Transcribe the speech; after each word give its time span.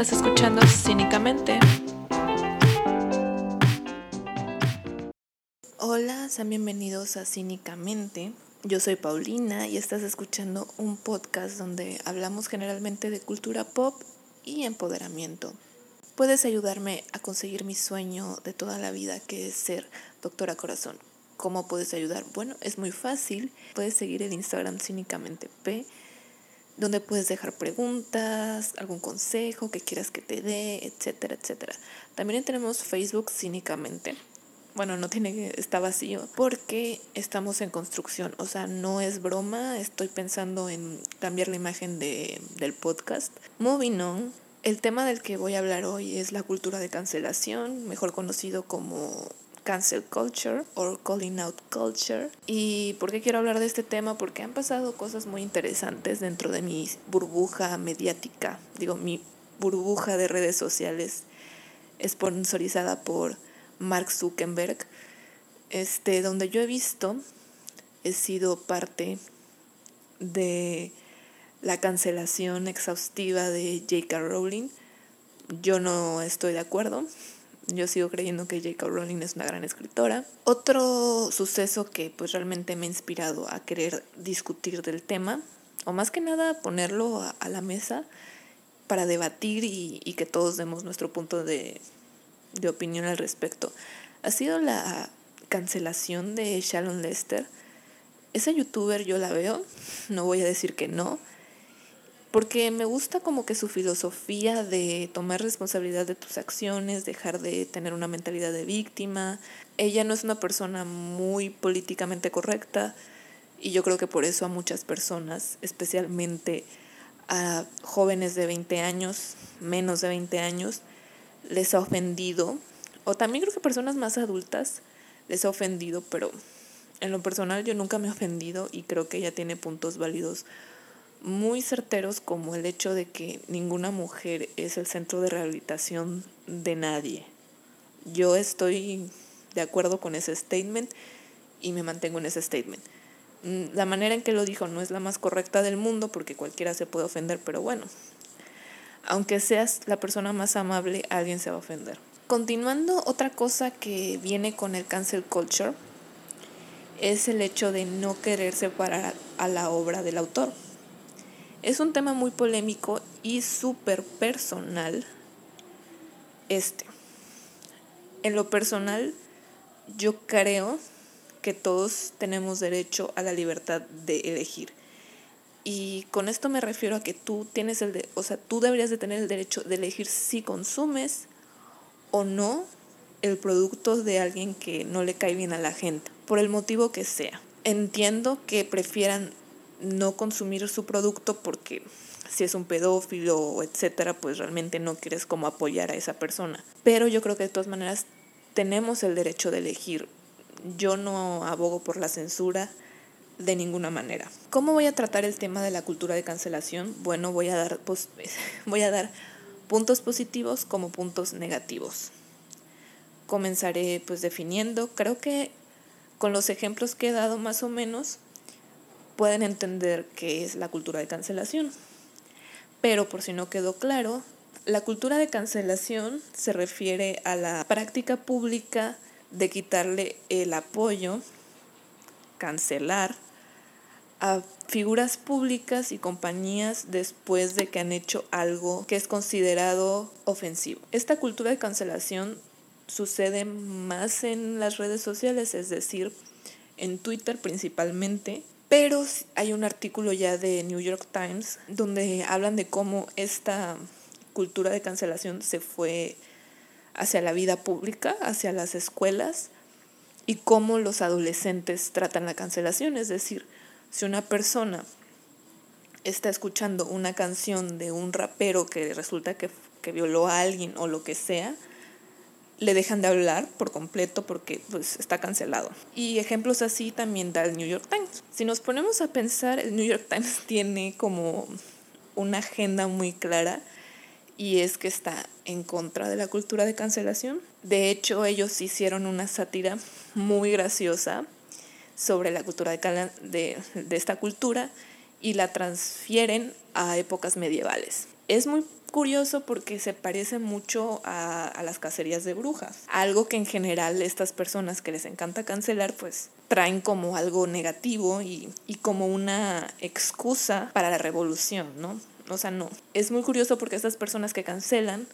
Estás 0.00 0.16
escuchando 0.16 0.62
Cínicamente. 0.66 1.60
Hola, 5.76 6.26
sean 6.30 6.48
bienvenidos 6.48 7.18
a 7.18 7.26
Cínicamente. 7.26 8.32
Yo 8.64 8.80
soy 8.80 8.96
Paulina 8.96 9.68
y 9.68 9.76
estás 9.76 10.00
escuchando 10.00 10.66
un 10.78 10.96
podcast 10.96 11.58
donde 11.58 12.00
hablamos 12.06 12.48
generalmente 12.48 13.10
de 13.10 13.20
cultura 13.20 13.64
pop 13.64 13.94
y 14.42 14.62
empoderamiento. 14.62 15.52
Puedes 16.14 16.46
ayudarme 16.46 17.04
a 17.12 17.18
conseguir 17.18 17.64
mi 17.64 17.74
sueño 17.74 18.36
de 18.42 18.54
toda 18.54 18.78
la 18.78 18.92
vida, 18.92 19.20
que 19.20 19.48
es 19.48 19.54
ser 19.54 19.86
doctora 20.22 20.56
corazón. 20.56 20.96
¿Cómo 21.36 21.68
puedes 21.68 21.92
ayudar? 21.92 22.24
Bueno, 22.32 22.56
es 22.62 22.78
muy 22.78 22.90
fácil. 22.90 23.52
Puedes 23.74 23.92
seguir 23.92 24.22
el 24.22 24.32
Instagram 24.32 24.78
Cínicamente 24.78 25.50
P 25.62 25.84
donde 26.80 27.00
puedes 27.00 27.28
dejar 27.28 27.52
preguntas, 27.52 28.72
algún 28.78 28.98
consejo 28.98 29.70
que 29.70 29.80
quieras 29.80 30.10
que 30.10 30.22
te 30.22 30.40
dé, 30.40 30.78
etcétera, 30.86 31.36
etcétera. 31.40 31.74
También 32.14 32.42
tenemos 32.42 32.82
Facebook 32.82 33.30
cínicamente. 33.30 34.16
Bueno, 34.74 34.96
no 34.96 35.08
tiene 35.10 35.52
está 35.56 35.80
vacío 35.80 36.28
porque 36.36 37.00
estamos 37.14 37.60
en 37.60 37.70
construcción, 37.70 38.34
o 38.38 38.46
sea, 38.46 38.66
no 38.66 39.00
es 39.00 39.20
broma, 39.20 39.78
estoy 39.78 40.08
pensando 40.08 40.68
en 40.68 41.00
cambiar 41.18 41.48
la 41.48 41.56
imagen 41.56 41.98
de, 41.98 42.40
del 42.56 42.72
podcast. 42.72 43.32
Moving 43.58 44.00
on, 44.00 44.32
el 44.62 44.80
tema 44.80 45.04
del 45.04 45.22
que 45.22 45.36
voy 45.36 45.54
a 45.54 45.58
hablar 45.58 45.84
hoy 45.84 46.18
es 46.18 46.32
la 46.32 46.42
cultura 46.42 46.78
de 46.78 46.88
cancelación, 46.88 47.88
mejor 47.88 48.12
conocido 48.12 48.62
como 48.62 49.28
cancel 49.64 50.02
culture 50.02 50.64
o 50.74 50.98
calling 50.98 51.38
out 51.40 51.60
culture. 51.70 52.30
¿Y 52.46 52.94
por 52.94 53.10
qué 53.10 53.20
quiero 53.20 53.38
hablar 53.38 53.58
de 53.58 53.66
este 53.66 53.82
tema? 53.82 54.18
Porque 54.18 54.42
han 54.42 54.52
pasado 54.52 54.96
cosas 54.96 55.26
muy 55.26 55.42
interesantes 55.42 56.20
dentro 56.20 56.50
de 56.50 56.62
mi 56.62 56.88
burbuja 57.10 57.76
mediática, 57.78 58.58
digo, 58.78 58.96
mi 58.96 59.22
burbuja 59.58 60.16
de 60.16 60.28
redes 60.28 60.56
sociales 60.56 61.24
sponsorizada 62.02 63.02
por 63.02 63.36
Mark 63.78 64.10
Zuckerberg, 64.10 64.78
este, 65.70 66.22
donde 66.22 66.48
yo 66.48 66.60
he 66.62 66.66
visto, 66.66 67.16
he 68.04 68.12
sido 68.12 68.56
parte 68.56 69.18
de 70.18 70.92
la 71.62 71.78
cancelación 71.78 72.68
exhaustiva 72.68 73.48
de 73.50 73.80
J.K. 73.80 74.18
Rowling. 74.18 74.68
Yo 75.62 75.80
no 75.80 76.22
estoy 76.22 76.52
de 76.52 76.60
acuerdo. 76.60 77.04
Yo 77.74 77.86
sigo 77.86 78.08
creyendo 78.08 78.48
que 78.48 78.60
J.K. 78.60 78.86
Rowling 78.86 79.22
es 79.22 79.36
una 79.36 79.44
gran 79.44 79.64
escritora. 79.64 80.24
Otro 80.44 81.30
suceso 81.30 81.84
que 81.84 82.10
pues 82.10 82.32
realmente 82.32 82.76
me 82.76 82.86
ha 82.86 82.88
inspirado 82.88 83.46
a 83.52 83.60
querer 83.60 84.04
discutir 84.16 84.82
del 84.82 85.02
tema, 85.02 85.40
o 85.84 85.92
más 85.92 86.10
que 86.10 86.20
nada 86.20 86.60
ponerlo 86.60 87.22
a, 87.22 87.48
la 87.48 87.60
mesa 87.60 88.04
para 88.86 89.06
debatir 89.06 89.64
y, 89.64 90.14
que 90.14 90.26
todos 90.26 90.56
demos 90.56 90.84
nuestro 90.84 91.12
punto 91.12 91.44
de, 91.44 91.80
de 92.54 92.68
opinión 92.68 93.04
al 93.04 93.18
respecto, 93.18 93.72
ha 94.22 94.30
sido 94.30 94.58
la 94.58 95.08
cancelación 95.48 96.34
de 96.34 96.60
Shalon 96.60 97.02
Lester. 97.02 97.46
Esa 98.32 98.50
youtuber 98.50 99.04
yo 99.04 99.18
la 99.18 99.32
veo, 99.32 99.62
no 100.08 100.24
voy 100.24 100.40
a 100.40 100.44
decir 100.44 100.74
que 100.74 100.88
no, 100.88 101.18
porque 102.30 102.70
me 102.70 102.84
gusta 102.84 103.20
como 103.20 103.44
que 103.44 103.54
su 103.54 103.66
filosofía 103.66 104.62
de 104.62 105.10
tomar 105.12 105.42
responsabilidad 105.42 106.06
de 106.06 106.14
tus 106.14 106.38
acciones, 106.38 107.04
dejar 107.04 107.40
de 107.40 107.66
tener 107.66 107.92
una 107.92 108.06
mentalidad 108.06 108.52
de 108.52 108.64
víctima. 108.64 109.40
Ella 109.78 110.04
no 110.04 110.14
es 110.14 110.22
una 110.22 110.38
persona 110.38 110.84
muy 110.84 111.50
políticamente 111.50 112.30
correcta 112.30 112.94
y 113.60 113.72
yo 113.72 113.82
creo 113.82 113.98
que 113.98 114.06
por 114.06 114.24
eso 114.24 114.44
a 114.44 114.48
muchas 114.48 114.84
personas, 114.84 115.58
especialmente 115.60 116.64
a 117.28 117.64
jóvenes 117.82 118.34
de 118.34 118.46
20 118.46 118.80
años, 118.80 119.34
menos 119.60 120.00
de 120.00 120.08
20 120.08 120.38
años, 120.38 120.82
les 121.48 121.74
ha 121.74 121.80
ofendido, 121.80 122.58
o 123.04 123.14
también 123.16 123.42
creo 123.42 123.54
que 123.54 123.60
personas 123.60 123.96
más 123.96 124.18
adultas 124.18 124.82
les 125.28 125.44
ha 125.44 125.48
ofendido, 125.48 126.02
pero 126.02 126.30
en 127.00 127.12
lo 127.12 127.22
personal 127.22 127.64
yo 127.64 127.74
nunca 127.74 127.98
me 127.98 128.08
he 128.08 128.10
ofendido 128.10 128.68
y 128.72 128.82
creo 128.82 129.08
que 129.08 129.18
ella 129.18 129.34
tiene 129.34 129.56
puntos 129.56 129.98
válidos 129.98 130.44
muy 131.22 131.62
certeros 131.62 132.20
como 132.20 132.54
el 132.54 132.66
hecho 132.66 132.94
de 132.94 133.04
que 133.04 133.40
ninguna 133.48 133.90
mujer 133.90 134.48
es 134.56 134.78
el 134.78 134.86
centro 134.86 135.20
de 135.20 135.28
rehabilitación 135.28 136.24
de 136.46 136.76
nadie. 136.76 137.26
Yo 138.04 138.36
estoy 138.36 139.10
de 139.54 139.60
acuerdo 139.60 140.00
con 140.00 140.14
ese 140.14 140.34
statement 140.34 140.90
y 141.60 141.72
me 141.72 141.82
mantengo 141.82 142.18
en 142.18 142.26
ese 142.26 142.40
statement. 142.40 142.82
Mm, 143.42 143.74
la 143.74 143.86
manera 143.86 144.14
en 144.14 144.22
que 144.22 144.32
lo 144.32 144.44
dijo 144.44 144.66
no 144.68 144.80
es 144.80 144.90
la 144.90 145.00
más 145.00 145.18
correcta 145.18 145.62
del 145.62 145.76
mundo 145.76 146.08
porque 146.08 146.34
cualquiera 146.34 146.74
se 146.74 146.86
puede 146.86 147.06
ofender, 147.06 147.38
pero 147.44 147.60
bueno, 147.60 147.84
aunque 149.06 149.40
seas 149.40 149.80
la 149.86 149.98
persona 149.98 150.32
más 150.32 150.56
amable, 150.56 151.04
alguien 151.10 151.38
se 151.38 151.50
va 151.50 151.56
a 151.56 151.60
ofender. 151.60 151.98
Continuando, 152.26 153.02
otra 153.06 153.30
cosa 153.30 153.70
que 153.70 154.18
viene 154.22 154.54
con 154.54 154.74
el 154.74 154.86
cancel 154.86 155.24
culture 155.24 155.72
es 157.00 157.28
el 157.28 157.40
hecho 157.40 157.72
de 157.72 157.86
no 157.86 158.20
querer 158.20 158.54
separar 158.54 159.14
a 159.38 159.48
la 159.48 159.70
obra 159.70 160.02
del 160.02 160.18
autor. 160.18 160.52
Es 161.62 161.78
un 161.80 161.92
tema 161.92 162.14
muy 162.14 162.30
polémico 162.30 163.00
y 163.22 163.42
súper 163.42 164.02
personal. 164.02 165.04
Este. 166.48 166.86
En 168.22 168.34
lo 168.34 168.48
personal, 168.48 169.14
yo 169.96 170.20
creo 170.26 170.78
que 171.42 171.54
todos 171.54 172.12
tenemos 172.18 172.60
derecho 172.60 173.12
a 173.14 173.22
la 173.22 173.32
libertad 173.32 173.82
de 173.82 174.20
elegir. 174.20 174.72
Y 175.62 176.06
con 176.10 176.28
esto 176.28 176.48
me 176.48 176.60
refiero 176.60 176.96
a 176.96 177.02
que 177.02 177.14
tú 177.14 177.46
tienes 177.52 177.82
el 177.82 177.92
de, 177.92 178.08
o 178.14 178.22
sea, 178.22 178.38
tú 178.38 178.60
deberías 178.60 178.90
de 178.90 178.98
tener 178.98 179.20
el 179.20 179.28
derecho 179.28 179.62
de 179.62 179.74
elegir 179.74 180.06
si 180.06 180.42
consumes 180.42 181.26
o 182.10 182.24
no 182.24 182.64
el 183.20 183.36
producto 183.36 184.02
de 184.02 184.18
alguien 184.18 184.54
que 184.54 184.84
no 184.84 185.04
le 185.04 185.14
cae 185.14 185.34
bien 185.34 185.52
a 185.52 185.58
la 185.58 185.72
gente, 185.72 186.10
por 186.26 186.38
el 186.38 186.48
motivo 186.48 186.92
que 186.92 187.04
sea. 187.04 187.40
Entiendo 187.64 188.38
que 188.46 188.64
prefieran 188.64 189.32
no 189.80 190.16
consumir 190.16 190.68
su 190.68 190.84
producto 190.86 191.36
porque 191.42 191.82
si 192.28 192.44
es 192.44 192.54
un 192.54 192.64
pedófilo, 192.64 193.62
etcétera, 193.62 194.14
pues 194.14 194.38
realmente 194.38 194.78
no 194.78 194.94
quieres 194.94 195.26
como 195.26 195.46
apoyar 195.46 195.90
a 195.90 195.94
esa 195.94 196.14
persona. 196.14 196.64
Pero 196.84 197.08
yo 197.08 197.22
creo 197.22 197.36
que 197.36 197.44
de 197.44 197.48
todas 197.48 197.66
maneras 197.66 198.06
tenemos 198.54 199.02
el 199.02 199.14
derecho 199.14 199.50
de 199.50 199.58
elegir. 199.58 200.08
Yo 200.76 200.96
no 200.96 201.44
abogo 201.44 201.82
por 201.82 201.96
la 201.96 202.08
censura 202.08 202.70
de 203.38 203.56
ninguna 203.56 203.90
manera. 203.90 204.30
¿Cómo 204.50 204.72
voy 204.72 204.86
a 204.86 204.94
tratar 204.94 205.24
el 205.24 205.36
tema 205.36 205.62
de 205.62 205.70
la 205.70 205.82
cultura 205.82 206.14
de 206.14 206.22
cancelación? 206.22 206.94
Bueno, 207.02 207.32
voy 207.32 207.48
a 207.48 207.56
dar, 207.56 207.78
pues, 207.78 208.08
voy 208.66 208.82
a 208.82 208.90
dar 208.90 209.10
puntos 209.66 210.00
positivos 210.00 210.64
como 210.64 210.90
puntos 210.90 211.32
negativos. 211.32 212.10
Comenzaré 213.26 214.02
pues 214.04 214.20
definiendo, 214.20 214.88
creo 214.88 215.18
que 215.18 215.52
con 216.18 216.32
los 216.32 216.50
ejemplos 216.50 216.94
que 216.94 217.08
he 217.08 217.12
dado 217.12 217.38
más 217.38 217.62
o 217.62 217.68
menos, 217.68 218.18
pueden 219.20 219.42
entender 219.42 220.06
qué 220.16 220.46
es 220.46 220.54
la 220.54 220.68
cultura 220.68 220.98
de 220.98 221.06
cancelación. 221.06 221.70
Pero 222.80 223.06
por 223.10 223.20
si 223.20 223.34
no 223.34 223.50
quedó 223.50 223.74
claro, 223.74 224.22
la 224.64 224.80
cultura 224.80 225.18
de 225.18 225.28
cancelación 225.28 226.22
se 226.32 226.54
refiere 226.54 227.20
a 227.26 227.36
la 227.36 227.62
práctica 227.68 228.16
pública 228.16 228.96
de 229.30 229.50
quitarle 229.50 230.16
el 230.30 230.54
apoyo, 230.54 231.20
cancelar 232.38 233.14
a 234.20 234.40
figuras 234.68 235.18
públicas 235.18 235.92
y 235.92 235.98
compañías 235.98 236.86
después 236.90 237.56
de 237.56 237.66
que 237.66 237.80
han 237.80 237.92
hecho 237.92 238.24
algo 238.30 238.86
que 238.86 238.96
es 238.96 239.06
considerado 239.06 240.10
ofensivo. 240.24 240.80
Esta 240.92 241.16
cultura 241.16 241.50
de 241.50 241.58
cancelación 241.58 242.38
sucede 242.86 243.44
más 243.44 244.24
en 244.24 244.60
las 244.60 244.78
redes 244.78 245.02
sociales, 245.02 245.52
es 245.54 245.68
decir, 245.68 246.10
en 246.78 246.98
Twitter 246.98 247.36
principalmente, 247.36 248.44
pero 248.70 249.04
hay 249.34 249.52
un 249.52 249.64
artículo 249.64 250.12
ya 250.12 250.38
de 250.38 250.62
New 250.62 250.78
York 250.78 251.04
Times 251.10 251.58
donde 251.66 252.22
hablan 252.22 252.54
de 252.54 252.68
cómo 252.68 253.08
esta 253.16 253.76
cultura 254.32 254.70
de 254.70 254.80
cancelación 254.80 255.42
se 255.42 255.58
fue 255.58 256.16
hacia 256.94 257.20
la 257.20 257.32
vida 257.32 257.56
pública, 257.56 258.14
hacia 258.22 258.52
las 258.52 258.76
escuelas 258.76 259.50
y 260.24 260.36
cómo 260.36 260.78
los 260.78 261.02
adolescentes 261.02 261.90
tratan 261.90 262.26
la 262.26 262.34
cancelación. 262.34 262.96
Es 262.96 263.08
decir, 263.08 263.44
si 263.90 264.04
una 264.04 264.22
persona 264.22 264.84
está 266.04 266.28
escuchando 266.28 266.86
una 266.86 267.12
canción 267.12 267.76
de 267.76 267.90
un 267.90 268.12
rapero 268.12 268.66
que 268.66 268.94
resulta 268.94 269.34
que, 269.34 269.50
que 269.82 269.90
violó 269.90 270.28
a 270.28 270.42
alguien 270.42 270.74
o 270.76 270.86
lo 270.86 271.02
que 271.02 271.16
sea, 271.16 271.56
le 272.60 272.74
dejan 272.74 273.00
de 273.00 273.08
hablar 273.08 273.48
por 273.56 273.72
completo 273.72 274.26
porque 274.26 274.60
pues, 274.70 275.00
está 275.00 275.18
cancelado. 275.18 275.70
Y 275.94 276.18
ejemplos 276.18 276.62
así 276.62 276.92
también 276.92 277.32
da 277.32 277.44
el 277.44 277.56
New 277.56 277.66
York 277.66 277.84
Times. 277.88 278.22
Si 278.32 278.44
nos 278.44 278.60
ponemos 278.60 279.00
a 279.00 279.08
pensar, 279.08 279.58
el 279.58 279.74
New 279.74 279.84
York 279.84 280.06
Times 280.08 280.42
tiene 280.46 280.94
como 280.96 281.48
una 282.14 282.38
agenda 282.38 282.86
muy 282.86 283.12
clara 283.12 283.60
y 284.36 284.60
es 284.60 284.78
que 284.78 284.88
está 284.88 285.26
en 285.44 285.62
contra 285.62 286.08
de 286.08 286.16
la 286.16 286.28
cultura 286.28 286.64
de 286.64 286.74
cancelación. 286.74 287.40
De 287.62 287.90
hecho, 287.90 288.24
ellos 288.24 288.60
hicieron 288.60 289.06
una 289.06 289.26
sátira 289.26 289.78
muy 290.14 290.52
graciosa 290.52 291.26
sobre 291.96 292.30
la 292.30 292.42
cultura 292.42 292.70
de, 292.70 293.10
de, 293.74 293.96
esta 293.96 294.16
cultura 294.16 294.70
y 295.20 295.34
la 295.34 295.52
transfieren 295.52 296.54
a 296.72 296.96
épocas 296.96 297.36
medievales. 297.36 298.06
Es 298.28 298.46
muy 298.46 298.64
curioso 298.90 299.44
porque 299.44 299.78
se 299.78 299.94
parece 299.94 300.38
mucho 300.38 301.00
a, 301.04 301.46
a, 301.48 301.62
las 301.62 301.78
cacerías 301.78 302.24
de 302.24 302.34
brujas. 302.34 302.84
Algo 302.88 303.28
que 303.28 303.36
en 303.36 303.46
general 303.46 304.02
estas 304.02 304.32
personas 304.32 304.82
que 304.82 304.92
les 304.92 305.04
encanta 305.04 305.44
cancelar, 305.44 305.94
pues 305.94 306.30
traen 306.48 306.80
como 306.80 307.16
algo 307.16 307.46
negativo 307.46 308.22
y, 308.22 308.48
y 308.66 308.76
como 308.76 309.06
una 309.06 309.72
excusa 309.80 310.70
para 310.72 310.90
la 310.90 310.98
revolución, 310.98 311.68
¿no? 311.78 312.00
O 312.28 312.38
sea, 312.38 312.50
no. 312.50 312.70
Es 312.94 313.10
muy 313.10 313.22
curioso 313.22 313.58
porque 313.58 313.76
estas 313.76 313.96
personas 313.96 314.32
que 314.32 314.44
cancelan 314.44 315.06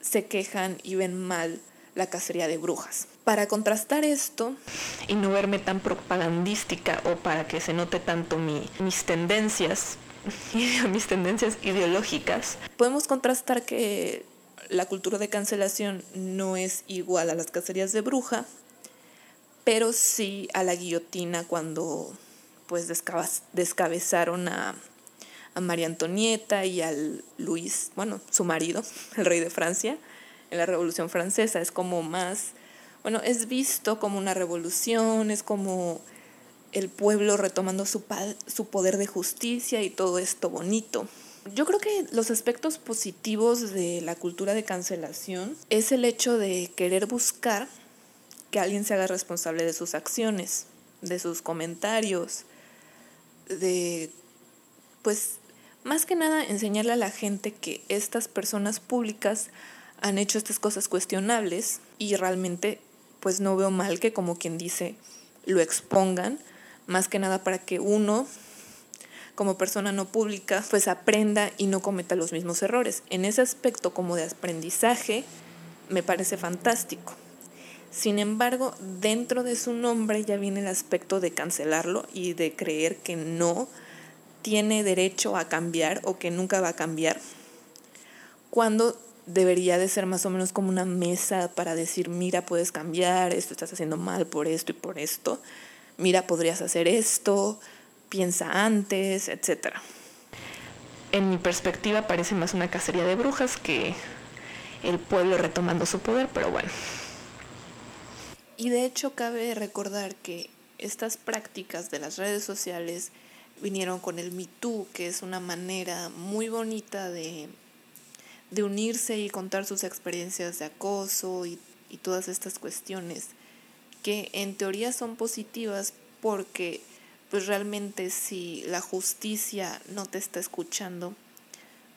se 0.00 0.26
quejan 0.26 0.78
y 0.82 0.96
ven 0.96 1.18
mal 1.18 1.60
la 1.94 2.06
cacería 2.06 2.48
de 2.48 2.58
brujas. 2.58 3.06
Para 3.24 3.46
contrastar 3.46 4.04
esto 4.04 4.54
y 5.08 5.14
no 5.14 5.30
verme 5.30 5.58
tan 5.58 5.80
propagandística 5.80 7.00
o 7.04 7.16
para 7.16 7.46
que 7.46 7.60
se 7.60 7.72
note 7.72 8.00
tanto 8.00 8.38
mi, 8.38 8.68
mis 8.80 9.04
tendencias, 9.04 9.96
mis 10.90 11.06
tendencias 11.06 11.58
ideológicas, 11.62 12.58
podemos 12.76 13.06
contrastar 13.06 13.64
que 13.64 14.24
la 14.68 14.86
cultura 14.86 15.18
de 15.18 15.28
cancelación 15.28 16.02
no 16.14 16.56
es 16.56 16.84
igual 16.86 17.30
a 17.30 17.34
las 17.34 17.50
cacerías 17.50 17.92
de 17.92 18.00
bruja, 18.00 18.46
pero 19.64 19.92
sí 19.92 20.48
a 20.54 20.62
la 20.62 20.74
guillotina 20.74 21.44
cuando 21.44 22.12
pues 22.66 22.88
descabezaron 23.52 24.48
a, 24.48 24.74
a 25.54 25.60
María 25.60 25.86
Antonieta 25.86 26.64
y 26.64 26.82
al 26.82 27.24
Luis, 27.38 27.90
bueno, 27.96 28.20
su 28.30 28.44
marido, 28.44 28.82
el 29.16 29.24
rey 29.24 29.40
de 29.40 29.50
Francia, 29.50 29.98
en 30.50 30.58
la 30.58 30.66
Revolución 30.66 31.10
Francesa. 31.10 31.60
Es 31.60 31.70
como 31.70 32.02
más, 32.02 32.52
bueno, 33.02 33.20
es 33.22 33.48
visto 33.48 33.98
como 33.98 34.18
una 34.18 34.34
revolución, 34.34 35.30
es 35.30 35.42
como 35.42 36.00
el 36.74 36.88
pueblo 36.88 37.36
retomando 37.36 37.86
su, 37.86 38.04
su 38.46 38.66
poder 38.66 38.98
de 38.98 39.06
justicia 39.06 39.82
y 39.82 39.90
todo 39.90 40.18
esto 40.18 40.50
bonito. 40.50 41.08
Yo 41.54 41.66
creo 41.66 41.78
que 41.78 42.06
los 42.12 42.30
aspectos 42.30 42.78
positivos 42.78 43.72
de 43.72 44.00
la 44.00 44.14
cultura 44.14 44.54
de 44.54 44.64
cancelación 44.64 45.56
es 45.70 45.92
el 45.92 46.04
hecho 46.04 46.38
de 46.38 46.70
querer 46.74 47.06
buscar 47.06 47.68
que 48.50 48.60
alguien 48.60 48.84
se 48.84 48.94
haga 48.94 49.06
responsable 49.06 49.64
de 49.64 49.72
sus 49.72 49.94
acciones, 49.94 50.66
de 51.02 51.18
sus 51.18 51.42
comentarios, 51.42 52.44
de, 53.48 54.10
pues, 55.02 55.38
más 55.82 56.06
que 56.06 56.14
nada 56.14 56.42
enseñarle 56.42 56.92
a 56.92 56.96
la 56.96 57.10
gente 57.10 57.52
que 57.52 57.82
estas 57.88 58.26
personas 58.26 58.80
públicas 58.80 59.48
han 60.00 60.18
hecho 60.18 60.38
estas 60.38 60.58
cosas 60.58 60.88
cuestionables 60.88 61.80
y 61.98 62.16
realmente 62.16 62.80
pues 63.20 63.40
no 63.40 63.56
veo 63.56 63.70
mal 63.70 64.00
que 64.00 64.12
como 64.12 64.36
quien 64.36 64.58
dice 64.58 64.96
lo 65.46 65.60
expongan, 65.60 66.38
más 66.86 67.08
que 67.08 67.18
nada 67.18 67.42
para 67.44 67.58
que 67.58 67.80
uno 67.80 68.26
como 69.34 69.58
persona 69.58 69.92
no 69.92 70.06
pública 70.06 70.64
pues 70.70 70.86
aprenda 70.88 71.50
y 71.58 71.66
no 71.66 71.80
cometa 71.80 72.14
los 72.14 72.32
mismos 72.32 72.62
errores. 72.62 73.02
En 73.10 73.24
ese 73.24 73.42
aspecto 73.42 73.92
como 73.92 74.16
de 74.16 74.24
aprendizaje 74.24 75.24
me 75.88 76.02
parece 76.02 76.36
fantástico. 76.36 77.14
Sin 77.90 78.18
embargo, 78.18 78.74
dentro 79.00 79.44
de 79.44 79.54
su 79.54 79.72
nombre 79.72 80.24
ya 80.24 80.36
viene 80.36 80.60
el 80.60 80.66
aspecto 80.66 81.20
de 81.20 81.30
cancelarlo 81.30 82.06
y 82.12 82.32
de 82.32 82.54
creer 82.54 82.96
que 82.96 83.14
no 83.14 83.68
tiene 84.42 84.82
derecho 84.82 85.36
a 85.36 85.48
cambiar 85.48 86.00
o 86.02 86.18
que 86.18 86.30
nunca 86.30 86.60
va 86.60 86.70
a 86.70 86.76
cambiar, 86.76 87.20
cuando 88.50 88.98
debería 89.26 89.78
de 89.78 89.88
ser 89.88 90.06
más 90.06 90.26
o 90.26 90.30
menos 90.30 90.52
como 90.52 90.68
una 90.68 90.84
mesa 90.84 91.50
para 91.54 91.74
decir, 91.74 92.08
mira, 92.08 92.44
puedes 92.44 92.72
cambiar, 92.72 93.32
esto 93.32 93.54
estás 93.54 93.72
haciendo 93.72 93.96
mal 93.96 94.26
por 94.26 94.48
esto 94.48 94.72
y 94.72 94.74
por 94.74 94.98
esto, 94.98 95.40
mira, 95.96 96.26
podrías 96.26 96.62
hacer 96.62 96.88
esto, 96.88 97.58
piensa 98.08 98.64
antes, 98.64 99.28
etc. 99.28 99.68
En 101.12 101.30
mi 101.30 101.38
perspectiva 101.38 102.06
parece 102.06 102.34
más 102.34 102.54
una 102.54 102.70
cacería 102.70 103.04
de 103.04 103.14
brujas 103.14 103.56
que 103.56 103.94
el 104.82 104.98
pueblo 104.98 105.38
retomando 105.38 105.86
su 105.86 106.00
poder, 106.00 106.28
pero 106.32 106.50
bueno. 106.50 106.68
Y 108.56 108.68
de 108.68 108.84
hecho 108.84 109.14
cabe 109.14 109.54
recordar 109.54 110.14
que 110.14 110.50
estas 110.78 111.16
prácticas 111.16 111.90
de 111.90 111.98
las 111.98 112.18
redes 112.18 112.44
sociales 112.44 113.10
vinieron 113.62 114.00
con 114.00 114.18
el 114.18 114.32
Me 114.32 114.48
que 114.92 115.06
es 115.06 115.22
una 115.22 115.40
manera 115.40 116.08
muy 116.10 116.48
bonita 116.48 117.10
de 117.10 117.48
de 118.54 118.62
unirse 118.62 119.18
y 119.18 119.30
contar 119.30 119.64
sus 119.64 119.84
experiencias 119.84 120.58
de 120.58 120.66
acoso 120.66 121.44
y, 121.44 121.58
y 121.90 121.98
todas 121.98 122.28
estas 122.28 122.58
cuestiones 122.58 123.28
que 124.04 124.28
en 124.34 124.54
teoría 124.54 124.92
son 124.92 125.16
positivas 125.16 125.94
porque 126.20 126.82
pues 127.30 127.46
realmente 127.46 128.10
si 128.10 128.62
la 128.66 128.80
justicia 128.80 129.80
no 129.88 130.06
te 130.06 130.18
está 130.18 130.38
escuchando, 130.38 131.14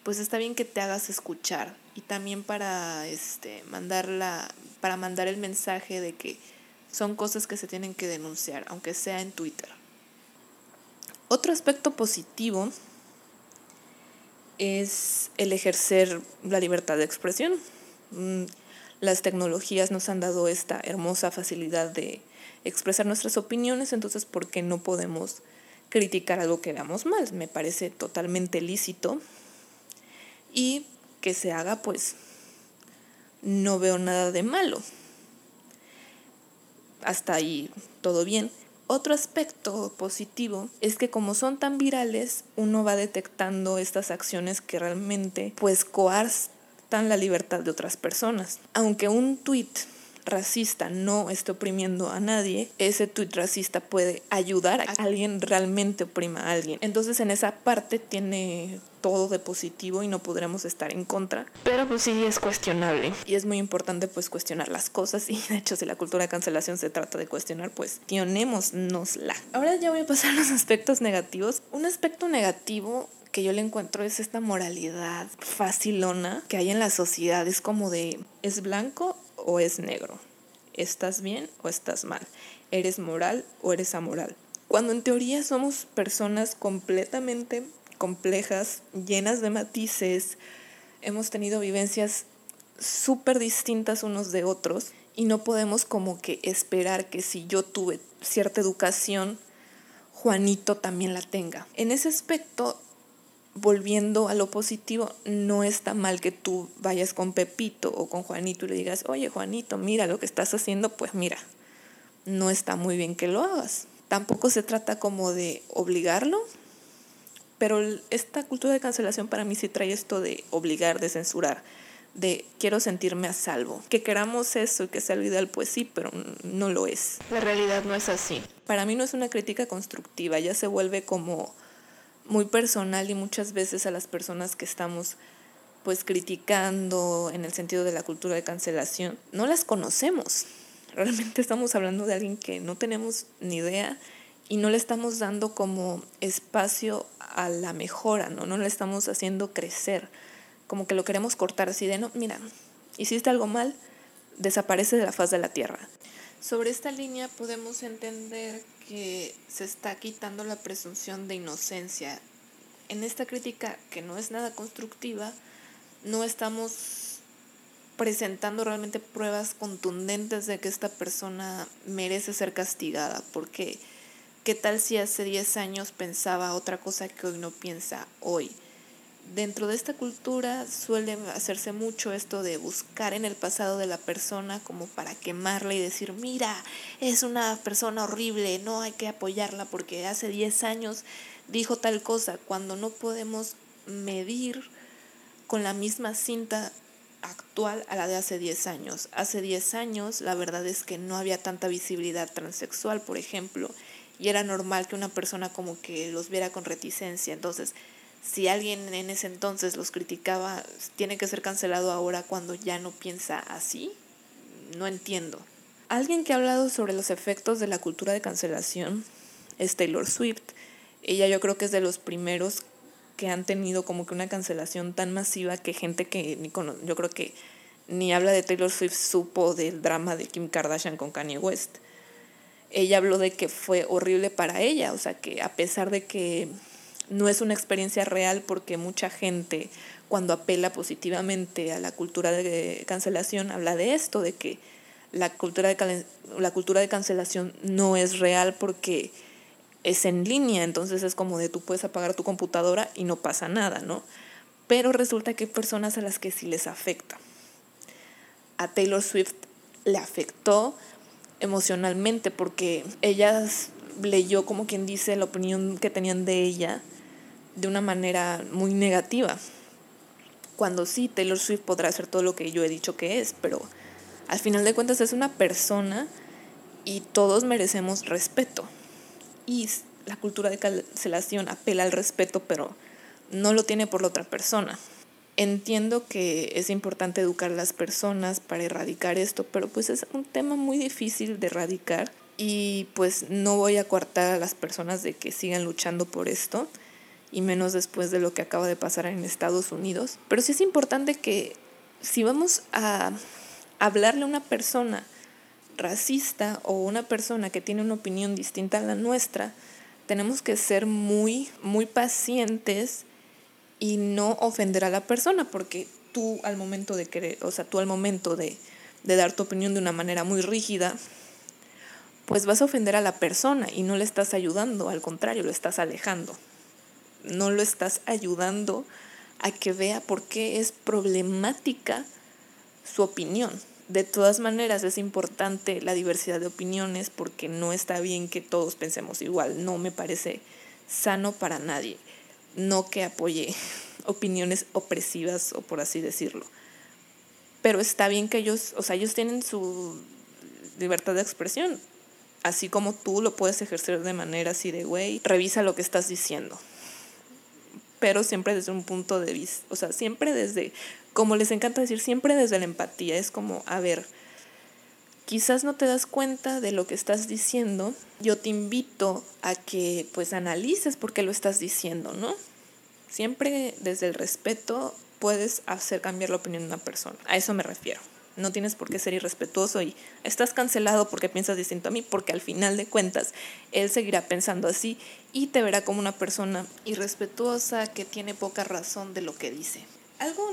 pues 0.04 0.18
está 0.18 0.38
bien 0.38 0.56
que 0.56 0.66
te 0.66 0.80
hagas 0.82 1.10
escuchar 1.10 1.76
y 1.96 2.02
también 2.02 2.44
para 2.44 3.06
este 3.08 3.62
mandarla 3.70 4.48
para 4.80 4.96
mandar 4.96 5.28
el 5.28 5.36
mensaje 5.36 6.00
de 6.00 6.16
que 6.16 6.40
son 6.90 7.16
cosas 7.16 7.46
que 7.46 7.58
se 7.58 7.68
tienen 7.68 7.94
que 7.94 8.08
denunciar, 8.08 8.64
aunque 8.70 8.94
sea 8.94 9.22
en 9.22 9.34
Twitter. 9.34 9.70
Otro 11.28 11.52
aspecto 11.52 11.92
positivo 11.92 12.72
es 14.60 15.30
el 15.38 15.52
ejercer 15.52 16.22
la 16.44 16.62
libertad 16.62 16.98
de 16.98 17.04
expresión. 17.04 17.54
Las 19.00 19.22
tecnologías 19.22 19.92
nos 19.92 20.10
han 20.10 20.20
dado 20.20 20.48
esta 20.48 20.82
hermosa 20.84 21.30
facilidad 21.30 21.92
de 21.92 22.22
expresar 22.64 23.06
nuestras 23.06 23.38
opiniones, 23.38 23.94
entonces 23.94 24.26
¿por 24.26 24.48
qué 24.48 24.64
no 24.64 24.82
podemos 24.82 25.38
criticar 25.90 26.40
algo 26.40 26.62
que 26.62 26.74
veamos 26.74 27.06
mal? 27.06 27.32
Me 27.34 27.48
parece 27.48 27.90
totalmente 27.90 28.60
lícito 28.60 29.22
y 30.52 30.88
que 31.22 31.34
se 31.34 31.52
haga 31.52 31.82
pues 31.82 32.16
no 33.44 33.78
veo 33.78 34.00
nada 34.00 34.32
de 34.32 34.44
malo. 34.44 34.82
Hasta 37.04 37.36
ahí 37.36 37.70
todo 38.02 38.26
bien. 38.26 38.52
Otro 38.88 39.14
aspecto 39.14 39.94
positivo 39.98 40.70
es 40.82 40.98
que 40.98 41.10
como 41.10 41.36
son 41.36 41.58
tan 41.58 41.78
virales, 41.78 42.46
uno 42.56 42.84
va 42.84 42.96
detectando 42.96 43.78
estas 43.78 44.12
acciones 44.12 44.62
que 44.62 44.80
realmente 44.80 45.54
pues 45.58 45.86
coartan 45.86 46.57
la 46.92 47.18
libertad 47.18 47.60
de 47.60 47.72
otras 47.72 47.98
personas. 47.98 48.60
Aunque 48.74 49.10
un 49.10 49.38
tweet 49.38 49.68
racista 50.28 50.90
no 50.90 51.30
esté 51.30 51.54
oprimiendo 51.54 52.10
a 52.10 52.20
nadie, 52.20 52.70
ese 52.78 53.08
tuit 53.08 53.34
racista 53.36 53.80
puede 53.80 54.22
ayudar 54.30 54.82
a 54.82 54.88
que 54.88 55.02
alguien 55.02 55.42
realmente 55.42 56.04
oprima 56.04 56.42
a 56.42 56.52
alguien. 56.52 56.80
Entonces 56.82 57.20
en 57.20 57.32
esa 57.32 57.52
parte 57.52 57.98
tiene 57.98 58.80
todo 59.02 59.30
de 59.30 59.40
positivo 59.40 60.04
y 60.04 60.08
no 60.08 60.20
podremos 60.20 60.66
estar 60.66 60.92
en 60.92 61.06
contra. 61.06 61.46
Pero 61.64 61.88
pues 61.88 62.02
sí 62.02 62.26
es 62.26 62.40
cuestionable. 62.40 63.14
Y 63.26 63.36
es 63.36 63.46
muy 63.46 63.58
importante 63.58 64.08
pues 64.08 64.30
cuestionar 64.30 64.68
las 64.68 64.90
cosas 64.90 65.30
y 65.30 65.42
de 65.50 65.58
hecho 65.58 65.76
si 65.76 65.86
la 65.86 65.96
cultura 65.96 66.24
de 66.24 66.30
cancelación 66.30 66.78
se 66.78 66.90
trata 66.90 67.18
de 67.18 67.28
cuestionar 67.28 67.72
pues 67.72 68.02
tionémonosla. 68.06 69.36
Ahora 69.54 69.76
ya 69.78 69.92
voy 69.92 70.02
a 70.02 70.06
pasar 70.06 70.32
a 70.32 70.34
los 70.34 70.52
aspectos 70.52 71.02
negativos. 71.02 71.62
Un 71.72 71.86
aspecto 71.86 72.28
negativo 72.28 73.10
que 73.38 73.44
yo 73.44 73.54
le 73.54 73.62
encuentro 73.62 74.04
es 74.04 74.20
esta 74.20 74.40
moralidad 74.40 75.28
facilona 75.38 76.44
que 76.48 76.58
hay 76.58 76.72
en 76.72 76.80
la 76.80 76.90
sociedad. 76.90 77.48
Es 77.48 77.62
como 77.62 77.92
de, 77.92 78.20
¿es 78.42 78.64
blanco 78.64 79.16
o 79.36 79.60
es 79.60 79.78
negro? 79.78 80.18
¿Estás 80.74 81.22
bien 81.22 81.48
o 81.62 81.70
estás 81.70 82.04
mal? 82.04 82.26
¿Eres 82.72 82.98
moral 82.98 83.46
o 83.62 83.74
eres 83.74 83.94
amoral? 83.94 84.36
Cuando 84.68 84.92
en 84.92 85.04
teoría 85.04 85.44
somos 85.44 85.86
personas 85.86 86.56
completamente 86.56 87.64
complejas, 88.00 88.82
llenas 89.06 89.40
de 89.42 89.52
matices, 89.52 90.40
hemos 91.04 91.30
tenido 91.30 91.60
vivencias 91.60 92.26
súper 92.80 93.38
distintas 93.38 94.02
unos 94.02 94.32
de 94.32 94.46
otros 94.46 94.94
y 95.16 95.26
no 95.26 95.44
podemos 95.44 95.86
como 95.86 96.20
que 96.20 96.40
esperar 96.42 97.12
que 97.12 97.22
si 97.22 97.46
yo 97.46 97.62
tuve 97.62 98.00
cierta 98.20 98.62
educación, 98.62 99.38
Juanito 100.12 100.78
también 100.78 101.14
la 101.14 101.22
tenga. 101.22 101.68
En 101.76 101.92
ese 101.92 102.10
aspecto, 102.10 102.82
volviendo 103.60 104.28
a 104.28 104.34
lo 104.34 104.50
positivo, 104.52 105.12
no 105.26 105.64
está 105.64 105.94
mal 105.94 106.22
que 106.22 106.32
tú 106.32 106.70
vayas 106.78 107.14
con 107.14 107.34
Pepito 107.34 107.90
o 107.90 108.08
con 108.08 108.24
Juanito 108.24 108.66
y 108.66 108.70
le 108.70 108.76
digas, 108.76 109.04
oye 109.08 109.30
Juanito, 109.30 109.78
mira 109.78 110.08
lo 110.08 110.20
que 110.20 110.26
estás 110.26 110.54
haciendo, 110.54 110.90
pues 110.90 111.14
mira, 111.14 111.38
no 112.26 112.50
está 112.50 112.76
muy 112.76 112.98
bien 112.98 113.16
que 113.16 113.28
lo 113.28 113.42
hagas. 113.42 113.88
Tampoco 114.08 114.50
se 114.50 114.64
trata 114.64 115.00
como 115.00 115.34
de 115.34 115.64
obligarlo, 115.70 116.40
pero 117.58 117.80
esta 118.10 118.44
cultura 118.44 118.74
de 118.74 118.80
cancelación 118.80 119.28
para 119.28 119.44
mí 119.44 119.56
sí 119.56 119.70
trae 119.70 119.92
esto 119.92 120.22
de 120.22 120.44
obligar, 120.52 121.00
de 121.00 121.10
censurar, 121.10 121.64
de 122.14 122.46
quiero 122.60 122.80
sentirme 122.80 123.28
a 123.28 123.34
salvo. 123.34 123.84
Que 123.90 124.04
queramos 124.04 124.56
eso 124.56 124.84
y 124.84 124.88
que 124.88 125.02
sea 125.02 125.16
lo 125.16 125.24
ideal, 125.24 125.48
pues 125.48 125.68
sí, 125.70 125.90
pero 125.92 126.12
no 126.44 126.70
lo 126.70 126.88
es. 126.88 127.18
La 127.32 127.40
realidad 127.40 127.84
no 127.84 127.96
es 127.96 128.08
así. 128.08 128.42
Para 128.66 128.86
mí 128.86 128.96
no 128.96 129.04
es 129.04 129.14
una 129.14 129.30
crítica 129.30 129.66
constructiva, 129.66 130.40
ya 130.40 130.54
se 130.54 130.68
vuelve 130.68 131.04
como 131.04 131.54
muy 132.28 132.46
personal 132.46 133.10
y 133.10 133.16
muchas 133.16 133.54
veces 133.54 133.86
a 133.86 133.92
las 133.92 134.08
personas 134.08 134.56
que 134.56 134.66
estamos 134.66 135.16
pues 135.84 136.04
criticando 136.04 137.32
en 137.34 137.46
el 137.46 137.54
sentido 137.54 137.84
de 137.84 137.94
la 137.94 138.04
cultura 138.04 138.36
de 138.36 138.44
cancelación, 138.44 139.18
no 139.32 139.48
las 139.48 139.64
conocemos. 139.64 140.46
Realmente 140.94 141.42
estamos 141.42 141.76
hablando 141.76 142.06
de 142.06 142.14
alguien 142.16 142.38
que 142.38 142.60
no 142.60 142.76
tenemos 142.76 143.28
ni 143.40 143.58
idea 143.58 143.98
y 144.50 144.58
no 144.58 144.70
le 144.70 144.78
estamos 144.78 145.20
dando 145.20 145.54
como 145.56 146.04
espacio 146.20 147.06
a 147.20 147.50
la 147.50 147.72
mejora, 147.74 148.30
¿no? 148.30 148.46
No 148.46 148.58
le 148.58 148.68
estamos 148.68 149.08
haciendo 149.08 149.54
crecer. 149.54 150.10
como 150.68 150.86
que 150.86 150.96
lo 150.96 151.06
queremos 151.06 151.36
cortar 151.38 151.70
así 151.70 151.88
de, 151.88 151.98
no, 151.98 152.12
mira, 152.14 152.40
hiciste 152.98 153.30
algo 153.30 153.48
mal, 153.48 153.74
desaparece 154.38 154.98
de 154.98 155.06
la 155.06 155.14
faz 155.14 155.32
de 155.32 155.38
la 155.38 155.50
tierra. 155.50 155.80
Sobre 156.42 156.70
esta 156.70 156.92
línea 156.92 157.30
podemos 157.30 157.84
entender 157.84 158.62
que 158.88 159.36
se 159.48 159.64
está 159.64 159.96
quitando 159.96 160.44
la 160.44 160.56
presunción 160.58 161.28
de 161.28 161.36
inocencia. 161.36 162.20
En 162.90 163.04
esta 163.04 163.26
crítica, 163.26 163.78
que 163.90 164.02
no 164.02 164.18
es 164.18 164.32
nada 164.32 164.54
constructiva, 164.54 165.34
no 166.04 166.24
estamos 166.24 167.20
presentando 167.98 168.64
realmente 168.64 169.00
pruebas 169.00 169.54
contundentes 169.54 170.46
de 170.46 170.60
que 170.60 170.70
esta 170.70 170.90
persona 170.90 171.68
merece 171.86 172.34
ser 172.34 172.54
castigada, 172.54 173.24
porque 173.34 173.80
¿qué 174.44 174.56
tal 174.56 174.80
si 174.80 174.98
hace 174.98 175.24
10 175.24 175.58
años 175.58 175.92
pensaba 175.92 176.54
otra 176.54 176.80
cosa 176.80 177.10
que 177.10 177.28
hoy 177.28 177.38
no 177.40 177.52
piensa 177.52 178.08
hoy? 178.22 178.52
Dentro 179.36 179.68
de 179.68 179.76
esta 179.76 179.94
cultura 179.94 180.66
suele 180.68 181.18
hacerse 181.34 181.72
mucho 181.72 182.12
esto 182.12 182.44
de 182.44 182.58
buscar 182.58 183.14
en 183.14 183.26
el 183.26 183.36
pasado 183.36 183.78
de 183.78 183.88
la 183.88 183.98
persona 183.98 184.60
como 184.64 184.88
para 184.88 185.16
quemarla 185.16 185.74
y 185.74 185.80
decir, 185.80 186.14
mira, 186.14 186.56
es 187.00 187.24
una 187.24 187.58
persona 187.64 188.06
horrible, 188.06 188.60
no 188.60 188.82
hay 188.82 188.92
que 188.92 189.08
apoyarla 189.08 189.66
porque 189.66 190.08
hace 190.08 190.30
10 190.30 190.64
años 190.64 191.04
dijo 191.48 191.78
tal 191.78 192.02
cosa, 192.02 192.38
cuando 192.38 192.76
no 192.76 192.90
podemos 192.90 193.54
medir 193.86 194.70
con 195.48 195.64
la 195.64 195.74
misma 195.74 196.14
cinta 196.14 196.72
actual 197.22 197.86
a 197.90 197.96
la 197.96 198.08
de 198.08 198.16
hace 198.16 198.38
10 198.38 198.68
años. 198.68 199.10
Hace 199.12 199.42
10 199.42 199.74
años 199.74 200.22
la 200.22 200.36
verdad 200.36 200.66
es 200.66 200.84
que 200.84 200.98
no 200.98 201.18
había 201.18 201.38
tanta 201.38 201.68
visibilidad 201.68 202.32
transexual, 202.32 203.02
por 203.02 203.18
ejemplo, 203.18 203.70
y 204.20 204.30
era 204.30 204.44
normal 204.44 204.88
que 204.88 204.96
una 204.96 205.10
persona 205.10 205.50
como 205.50 205.80
que 205.82 206.12
los 206.12 206.30
viera 206.30 206.50
con 206.50 206.66
reticencia. 206.66 207.34
Entonces, 207.34 207.74
si 208.24 208.48
alguien 208.48 208.94
en 208.94 209.10
ese 209.10 209.28
entonces 209.28 209.78
los 209.78 209.92
criticaba, 209.92 210.64
tiene 210.96 211.18
que 211.18 211.28
ser 211.28 211.42
cancelado 211.42 211.92
ahora 211.92 212.24
cuando 212.24 212.56
ya 212.56 212.80
no 212.80 212.92
piensa 212.92 213.40
así, 213.40 213.92
no 214.78 214.88
entiendo. 214.88 215.40
Alguien 215.90 216.24
que 216.24 216.34
ha 216.34 216.36
hablado 216.36 216.70
sobre 216.70 216.94
los 216.94 217.10
efectos 217.10 217.60
de 217.60 217.68
la 217.68 217.80
cultura 217.80 218.12
de 218.12 218.22
cancelación 218.22 219.06
es 219.58 219.76
Taylor 219.76 220.06
Swift. 220.06 220.42
Ella 221.04 221.28
yo 221.28 221.40
creo 221.40 221.58
que 221.58 221.66
es 221.66 221.72
de 221.72 221.80
los 221.80 221.98
primeros 221.98 222.64
que 223.16 223.30
han 223.30 223.46
tenido 223.46 223.84
como 223.84 224.06
que 224.06 224.14
una 224.14 224.28
cancelación 224.28 224.94
tan 224.94 225.14
masiva 225.14 225.58
que 225.58 225.74
gente 225.74 226.06
que 226.06 226.36
ni 226.36 226.52
yo 226.86 226.96
creo 226.96 227.10
que 227.10 227.34
ni 227.88 228.14
habla 228.14 228.32
de 228.32 228.44
Taylor 228.44 228.70
Swift 228.70 228.94
supo 228.94 229.54
del 229.54 229.82
drama 229.82 230.16
de 230.16 230.26
Kim 230.26 230.50
Kardashian 230.50 230.98
con 230.98 231.12
Kanye 231.12 231.38
West. 231.38 231.78
Ella 232.70 232.98
habló 232.98 233.18
de 233.18 233.32
que 233.32 233.48
fue 233.48 233.86
horrible 233.88 234.30
para 234.30 234.62
ella, 234.62 234.92
o 234.92 234.98
sea 234.98 235.14
que 235.14 235.42
a 235.42 235.56
pesar 235.56 235.90
de 235.90 236.04
que 236.04 236.50
no 237.10 237.30
es 237.30 237.42
una 237.42 237.54
experiencia 237.54 238.06
real 238.06 238.44
porque 238.46 238.78
mucha 238.78 239.10
gente 239.10 239.70
cuando 240.10 240.34
apela 240.34 240.72
positivamente 240.72 241.72
a 241.74 241.80
la 241.80 241.92
cultura 241.92 242.32
de 242.32 242.84
cancelación 242.88 243.52
habla 243.52 243.76
de 243.76 243.94
esto, 243.94 244.22
de 244.22 244.34
que 244.34 244.60
la 245.12 245.30
cultura 245.32 245.70
de, 245.70 246.06
la 246.38 246.52
cultura 246.52 246.82
de 246.82 246.88
cancelación 246.88 247.54
no 247.64 247.98
es 247.98 248.20
real 248.20 248.54
porque 248.54 249.12
es 249.84 250.06
en 250.06 250.24
línea, 250.24 250.64
entonces 250.64 251.04
es 251.04 251.16
como 251.16 251.38
de 251.38 251.50
tú 251.50 251.62
puedes 251.62 251.84
apagar 251.84 252.14
tu 252.14 252.24
computadora 252.24 252.90
y 252.96 253.04
no 253.04 253.18
pasa 253.18 253.48
nada, 253.48 253.80
¿no? 253.80 254.04
Pero 254.68 254.92
resulta 254.92 255.34
que 255.34 255.46
hay 255.46 255.50
personas 255.50 255.98
a 255.98 256.02
las 256.02 256.20
que 256.20 256.32
sí 256.32 256.46
les 256.46 256.68
afecta. 256.68 257.18
A 258.58 258.68
Taylor 258.74 259.02
Swift 259.02 259.36
le 259.86 259.98
afectó 259.98 260.76
emocionalmente 261.40 262.32
porque 262.32 262.84
ella 263.02 263.48
leyó 264.02 264.46
como 264.46 264.68
quien 264.68 264.86
dice 264.86 265.16
la 265.16 265.26
opinión 265.26 265.78
que 265.78 265.90
tenían 265.90 266.26
de 266.26 266.44
ella 266.44 266.82
de 267.58 267.68
una 267.68 267.82
manera 267.82 268.44
muy 268.52 268.74
negativa. 268.74 269.38
Cuando 270.56 270.86
sí, 270.86 271.10
Taylor 271.10 271.38
Swift 271.38 271.62
podrá 271.62 271.90
hacer 271.90 272.08
todo 272.08 272.24
lo 272.24 272.36
que 272.36 272.52
yo 272.52 272.64
he 272.64 272.70
dicho 272.70 272.96
que 272.96 273.20
es, 273.20 273.36
pero 273.42 273.62
al 274.28 274.40
final 274.40 274.64
de 274.64 274.74
cuentas 274.74 275.02
es 275.02 275.12
una 275.12 275.34
persona 275.34 276.08
y 276.86 277.02
todos 277.02 277.44
merecemos 277.44 278.06
respeto. 278.06 278.64
Y 279.46 279.70
la 280.06 280.16
cultura 280.16 280.50
de 280.50 280.58
cancelación 280.58 281.50
apela 281.50 281.84
al 281.84 281.92
respeto, 281.92 282.42
pero 282.42 282.76
no 283.32 283.54
lo 283.54 283.64
tiene 283.64 283.88
por 283.88 284.02
la 284.02 284.08
otra 284.08 284.24
persona. 284.24 284.78
Entiendo 285.36 286.08
que 286.08 286.54
es 286.56 286.70
importante 286.70 287.22
educar 287.22 287.52
a 287.52 287.56
las 287.56 287.74
personas 287.74 288.40
para 288.40 288.64
erradicar 288.64 289.18
esto, 289.18 289.44
pero 289.44 289.68
pues 289.68 289.90
es 289.90 290.06
un 290.14 290.24
tema 290.24 290.56
muy 290.56 290.78
difícil 290.78 291.40
de 291.40 291.48
erradicar 291.48 292.12
y 292.38 292.88
pues 292.94 293.30
no 293.30 293.58
voy 293.58 293.78
a 293.78 293.84
coartar 293.84 294.34
a 294.34 294.40
las 294.40 294.56
personas 294.56 295.04
de 295.04 295.14
que 295.14 295.32
sigan 295.32 295.64
luchando 295.64 296.06
por 296.06 296.30
esto 296.30 296.68
y 297.32 297.42
menos 297.42 297.74
después 297.74 298.12
de 298.12 298.20
lo 298.20 298.34
que 298.34 298.42
acaba 298.42 298.68
de 298.68 298.76
pasar 298.76 299.06
en 299.06 299.24
Estados 299.24 299.72
Unidos. 299.72 300.18
Pero 300.28 300.42
sí 300.42 300.54
es 300.54 300.62
importante 300.62 301.16
que 301.16 301.56
si 302.02 302.24
vamos 302.24 302.64
a 302.72 303.12
hablarle 303.80 304.24
a 304.24 304.28
una 304.28 304.44
persona 304.44 305.04
racista 305.78 306.60
o 306.64 306.74
una 306.74 307.04
persona 307.04 307.50
que 307.50 307.62
tiene 307.62 307.82
una 307.82 307.96
opinión 307.96 308.36
distinta 308.36 308.80
a 308.80 308.82
la 308.82 308.96
nuestra, 308.96 309.54
tenemos 310.08 310.42
que 310.42 310.58
ser 310.58 310.86
muy, 310.86 311.50
muy 311.62 311.86
pacientes 311.86 313.04
y 313.80 313.98
no 313.98 314.32
ofender 314.40 314.86
a 314.86 314.90
la 314.90 315.02
persona, 315.02 315.46
porque 315.52 315.88
tú 316.14 316.40
al 316.44 316.58
momento 316.58 316.96
de 316.96 317.06
querer, 317.06 317.38
o 317.42 317.52
sea, 317.52 317.66
tú 317.66 317.78
al 317.80 317.86
momento 317.86 318.36
de, 318.36 318.58
de 319.04 319.16
dar 319.16 319.34
tu 319.34 319.44
opinión 319.44 319.74
de 319.74 319.82
una 319.82 319.92
manera 319.92 320.24
muy 320.24 320.42
rígida, 320.42 320.96
pues 322.26 322.46
vas 322.46 322.62
a 322.62 322.66
ofender 322.66 322.96
a 322.96 323.02
la 323.02 323.20
persona 323.20 323.68
y 323.72 323.84
no 323.84 323.98
le 323.98 324.04
estás 324.04 324.34
ayudando, 324.34 324.90
al 324.90 325.02
contrario, 325.02 325.44
lo 325.44 325.52
estás 325.52 325.78
alejando 325.78 326.36
no 327.24 327.52
lo 327.52 327.62
estás 327.62 328.02
ayudando 328.06 328.86
a 329.40 329.52
que 329.52 329.74
vea 329.74 330.02
por 330.02 330.24
qué 330.24 330.60
es 330.60 330.72
problemática 330.72 332.06
su 332.84 333.04
opinión. 333.04 333.52
De 333.88 334.04
todas 334.04 334.40
maneras 334.40 334.84
es 334.84 334.98
importante 334.98 335.82
la 335.82 335.94
diversidad 335.94 336.40
de 336.40 336.48
opiniones 336.48 337.10
porque 337.10 337.48
no 337.48 337.72
está 337.72 338.00
bien 338.02 338.28
que 338.28 338.42
todos 338.42 338.76
pensemos 338.76 339.22
igual, 339.22 339.64
no 339.64 339.78
me 339.78 339.92
parece 339.92 340.42
sano 340.90 341.32
para 341.32 341.60
nadie, 341.60 341.98
no 342.56 342.90
que 342.90 343.04
apoye 343.04 343.56
opiniones 344.06 344.66
opresivas 344.74 345.54
o 345.54 345.62
por 345.62 345.80
así 345.80 346.02
decirlo. 346.02 346.46
Pero 347.62 347.80
está 347.80 348.08
bien 348.08 348.30
que 348.30 348.40
ellos, 348.40 348.74
o 348.78 348.84
sea, 348.84 348.96
ellos 348.96 349.14
tienen 349.14 349.42
su 349.42 350.00
libertad 350.80 351.16
de 351.16 351.22
expresión, 351.22 351.80
así 352.44 352.70
como 352.70 352.94
tú 352.94 353.22
lo 353.22 353.36
puedes 353.36 353.62
ejercer 353.62 354.02
de 354.02 354.14
manera 354.14 354.52
así 354.52 354.72
de, 354.72 354.84
güey, 354.84 355.22
revisa 355.24 355.64
lo 355.64 355.76
que 355.76 355.82
estás 355.82 356.08
diciendo 356.10 356.58
pero 358.00 358.24
siempre 358.24 358.56
desde 358.56 358.72
un 358.72 358.84
punto 358.84 359.20
de 359.20 359.34
vista, 359.34 359.66
o 359.70 359.76
sea, 359.76 359.92
siempre 359.92 360.34
desde, 360.34 360.72
como 361.14 361.36
les 361.36 361.52
encanta 361.52 361.82
decir, 361.82 362.00
siempre 362.00 362.36
desde 362.36 362.60
la 362.60 362.66
empatía, 362.66 363.18
es 363.18 363.32
como, 363.32 363.64
a 363.66 363.80
ver, 363.80 364.06
quizás 365.26 365.64
no 365.64 365.76
te 365.76 365.86
das 365.86 366.06
cuenta 366.06 366.62
de 366.62 366.72
lo 366.72 366.88
que 366.88 366.96
estás 366.96 367.28
diciendo, 367.28 367.94
yo 368.20 368.38
te 368.38 368.50
invito 368.50 369.24
a 369.42 369.56
que 369.56 370.08
pues 370.14 370.34
analices 370.34 370.96
por 370.96 371.14
qué 371.14 371.24
lo 371.24 371.32
estás 371.32 371.60
diciendo, 371.60 372.14
¿no? 372.14 372.34
Siempre 373.10 373.76
desde 373.80 374.08
el 374.08 374.14
respeto 374.14 374.96
puedes 375.20 375.64
hacer 375.66 376.02
cambiar 376.02 376.30
la 376.30 376.38
opinión 376.38 376.64
de 376.64 376.68
una 376.68 376.78
persona, 376.78 377.18
a 377.26 377.38
eso 377.38 377.54
me 377.54 377.64
refiero. 377.64 378.00
No 378.38 378.52
tienes 378.52 378.76
por 378.76 378.90
qué 378.90 379.00
ser 379.00 379.14
irrespetuoso 379.14 379.82
y 379.82 379.96
estás 380.24 380.54
cancelado 380.54 381.10
porque 381.10 381.28
piensas 381.28 381.58
distinto 381.58 381.90
a 381.90 381.92
mí, 381.92 382.02
porque 382.02 382.32
al 382.32 382.42
final 382.42 382.78
de 382.78 382.86
cuentas 382.86 383.34
él 383.72 383.90
seguirá 383.90 384.22
pensando 384.22 384.68
así 384.68 384.98
y 385.34 385.48
te 385.48 385.62
verá 385.62 385.84
como 385.84 386.00
una 386.00 386.14
persona 386.14 386.66
irrespetuosa 386.86 387.88
que 387.88 388.06
tiene 388.06 388.34
poca 388.34 388.64
razón 388.64 389.14
de 389.14 389.22
lo 389.22 389.36
que 389.36 389.52
dice. 389.52 389.84
Algo 390.20 390.52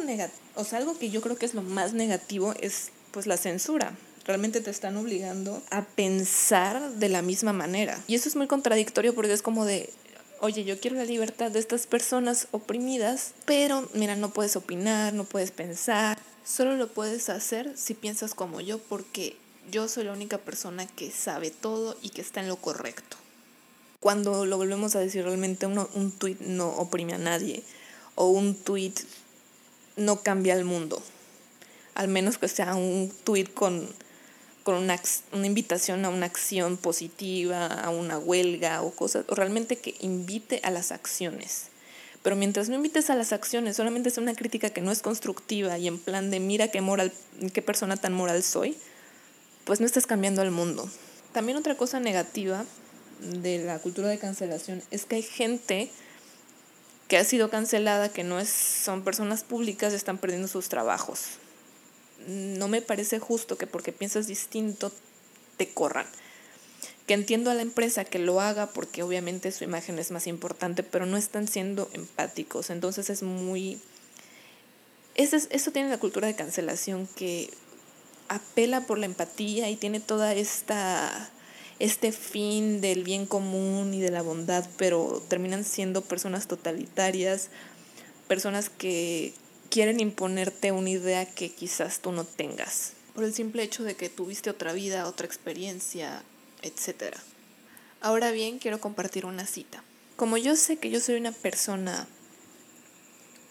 o 0.57 0.64
sea, 0.64 0.79
algo 0.79 0.99
que 0.99 1.11
yo 1.11 1.21
creo 1.21 1.37
que 1.37 1.47
es 1.47 1.55
lo 1.55 1.62
más 1.62 1.95
negativo 1.95 2.55
es 2.61 2.91
pues 3.12 3.26
la 3.26 3.37
censura. 3.37 3.95
Realmente 4.25 4.61
te 4.61 4.71
están 4.71 4.97
obligando 4.97 5.62
a 5.71 5.85
pensar 5.85 6.93
de 6.93 7.09
la 7.09 7.23
misma 7.23 7.53
manera. 7.53 8.03
Y 8.07 8.14
eso 8.14 8.29
es 8.29 8.37
muy 8.37 8.47
contradictorio 8.47 9.14
porque 9.14 9.33
es 9.33 9.43
como 9.43 9.64
de, 9.64 9.91
oye, 10.41 10.64
yo 10.64 10.81
quiero 10.81 10.97
la 10.97 11.05
libertad 11.05 11.50
de 11.50 11.59
estas 11.59 11.87
personas 11.87 12.49
oprimidas, 12.50 13.33
pero 13.45 13.88
mira, 13.95 14.17
no 14.17 14.31
puedes 14.31 14.57
opinar, 14.57 15.12
no 15.12 15.25
puedes 15.25 15.50
pensar, 15.50 16.19
Solo 16.44 16.76
lo 16.76 16.88
puedes 16.88 17.30
hacer 17.30 17.72
si 17.74 17.94
piensas 17.94 18.34
como 18.34 18.60
yo 18.60 18.78
porque 18.78 19.36
yo 19.70 19.88
soy 19.88 20.04
la 20.04 20.12
única 20.12 20.36
persona 20.36 20.86
que 20.86 21.10
sabe 21.10 21.50
todo 21.50 21.96
y 22.02 22.10
que 22.10 22.20
está 22.20 22.40
en 22.40 22.48
lo 22.48 22.56
correcto. 22.56 23.16
Cuando 23.98 24.44
lo 24.44 24.58
volvemos 24.58 24.94
a 24.94 25.00
decir 25.00 25.24
realmente 25.24 25.64
uno, 25.64 25.88
un 25.94 26.12
tweet 26.12 26.36
no 26.40 26.68
oprime 26.68 27.14
a 27.14 27.18
nadie 27.18 27.62
o 28.14 28.28
un 28.28 28.54
tweet 28.54 28.92
no 29.96 30.20
cambia 30.22 30.52
el 30.52 30.66
mundo. 30.66 31.02
Al 31.94 32.08
menos 32.08 32.36
que 32.36 32.48
sea 32.48 32.74
un 32.74 33.10
tweet 33.24 33.46
con, 33.46 33.88
con 34.64 34.74
una, 34.74 35.00
una 35.32 35.46
invitación 35.46 36.04
a 36.04 36.10
una 36.10 36.26
acción 36.26 36.76
positiva, 36.76 37.66
a 37.68 37.88
una 37.88 38.18
huelga 38.18 38.82
o 38.82 38.90
cosas, 38.90 39.24
o 39.28 39.34
realmente 39.34 39.78
que 39.78 39.94
invite 40.00 40.60
a 40.62 40.70
las 40.70 40.92
acciones. 40.92 41.68
Pero 42.25 42.37
mientras 42.37 42.71
no 42.71 42.76
invites 42.76 43.11
a 43.11 43.16
las 43.16 43.35
acciones, 43.35 43.76
solamente 43.76 44.09
es 44.09 44.16
una 44.16 44.35
crítica 44.35 44.71
que 44.71 44.81
no 44.81 44.90
es 44.90 45.02
constructiva 45.02 45.76
y 45.76 45.87
en 45.87 45.99
plan 45.99 46.31
de 46.31 46.40
mira 46.40 46.69
qué 46.69 46.81
moral, 46.81 47.12
qué 47.52 47.61
persona 47.61 47.99
tan 47.99 48.14
moral 48.14 48.43
soy, 48.43 48.78
pues 49.64 49.78
no 49.81 49.85
estás 49.85 50.07
cambiando 50.07 50.40
el 50.40 50.50
mundo. 50.50 50.90
También 51.35 51.59
otra 51.59 51.76
cosa 51.76 52.00
negativa 52.00 52.64
de 53.21 53.59
la 53.59 53.78
cultura 53.78 54.09
de 54.09 54.19
cancelación 54.19 54.83
es 54.90 55.04
que 55.04 55.16
hay 55.16 55.23
gente 55.23 55.90
que 57.09 57.19
ha 57.19 57.25
sido 57.25 57.50
cancelada, 57.50 58.09
que 58.09 58.25
no 58.25 58.40
es, 58.40 58.49
son 58.49 59.04
personas 59.04 59.45
públicas, 59.45 59.93
están 59.93 60.16
perdiendo 60.16 60.49
sus 60.49 60.71
trabajos. 60.71 61.25
No 62.26 62.69
me 62.69 62.81
parece 62.81 63.19
justo 63.19 63.59
que 63.59 63.66
porque 63.66 63.93
piensas 63.93 64.26
distinto 64.28 64.90
te 65.59 65.69
corran. 65.75 66.07
Que 67.06 67.14
entiendo 67.14 67.50
a 67.50 67.54
la 67.54 67.62
empresa 67.62 68.04
que 68.04 68.18
lo 68.18 68.40
haga 68.40 68.68
porque 68.68 69.02
obviamente 69.02 69.52
su 69.52 69.64
imagen 69.64 69.99
es 69.99 70.11
más 70.11 70.26
importante, 70.26 70.82
pero 70.82 71.06
no 71.06 71.16
están 71.16 71.49
siendo 71.49 71.90
empáticos. 71.92 72.70
Entonces 72.70 73.11
es 73.11 73.23
muy... 73.23 73.80
Eso, 75.14 75.37
eso 75.50 75.70
tiene 75.70 75.90
la 75.90 75.99
cultura 75.99 76.26
de 76.26 76.34
cancelación 76.34 77.06
que 77.14 77.50
apela 78.28 78.87
por 78.87 78.99
la 78.99 79.06
empatía 79.06 79.70
y 79.70 79.76
tiene 79.76 80.00
toda 80.00 80.34
esta 80.34 81.30
este 81.78 82.12
fin 82.12 82.80
del 82.80 83.04
bien 83.04 83.26
común 83.26 83.94
y 83.94 84.00
de 84.00 84.11
la 84.11 84.23
bondad, 84.23 84.64
pero 84.76 85.23
terminan 85.28 85.64
siendo 85.64 86.02
personas 86.02 86.46
totalitarias, 86.46 87.50
personas 88.28 88.70
que 88.70 89.34
quieren 89.70 90.00
imponerte 90.00 90.73
una 90.73 90.90
idea 90.90 91.26
que 91.26 91.50
quizás 91.50 92.00
tú 92.00 92.12
no 92.12 92.25
tengas, 92.25 92.92
por 93.14 93.25
el 93.25 93.34
simple 93.34 93.62
hecho 93.62 93.82
de 93.82 93.96
que 93.96 94.08
tuviste 94.08 94.50
otra 94.50 94.73
vida, 94.73 95.08
otra 95.08 95.26
experiencia, 95.26 96.23
etc. 96.64 97.16
Ahora 98.00 98.30
bien, 98.30 98.59
quiero 98.59 98.80
compartir 98.80 99.26
una 99.26 99.47
cita. 99.47 99.83
Como 100.16 100.37
yo 100.37 100.56
sé 100.56 100.76
que 100.76 100.90
yo 100.90 101.00
soy 101.00 101.16
una 101.16 101.33
persona 101.33 102.06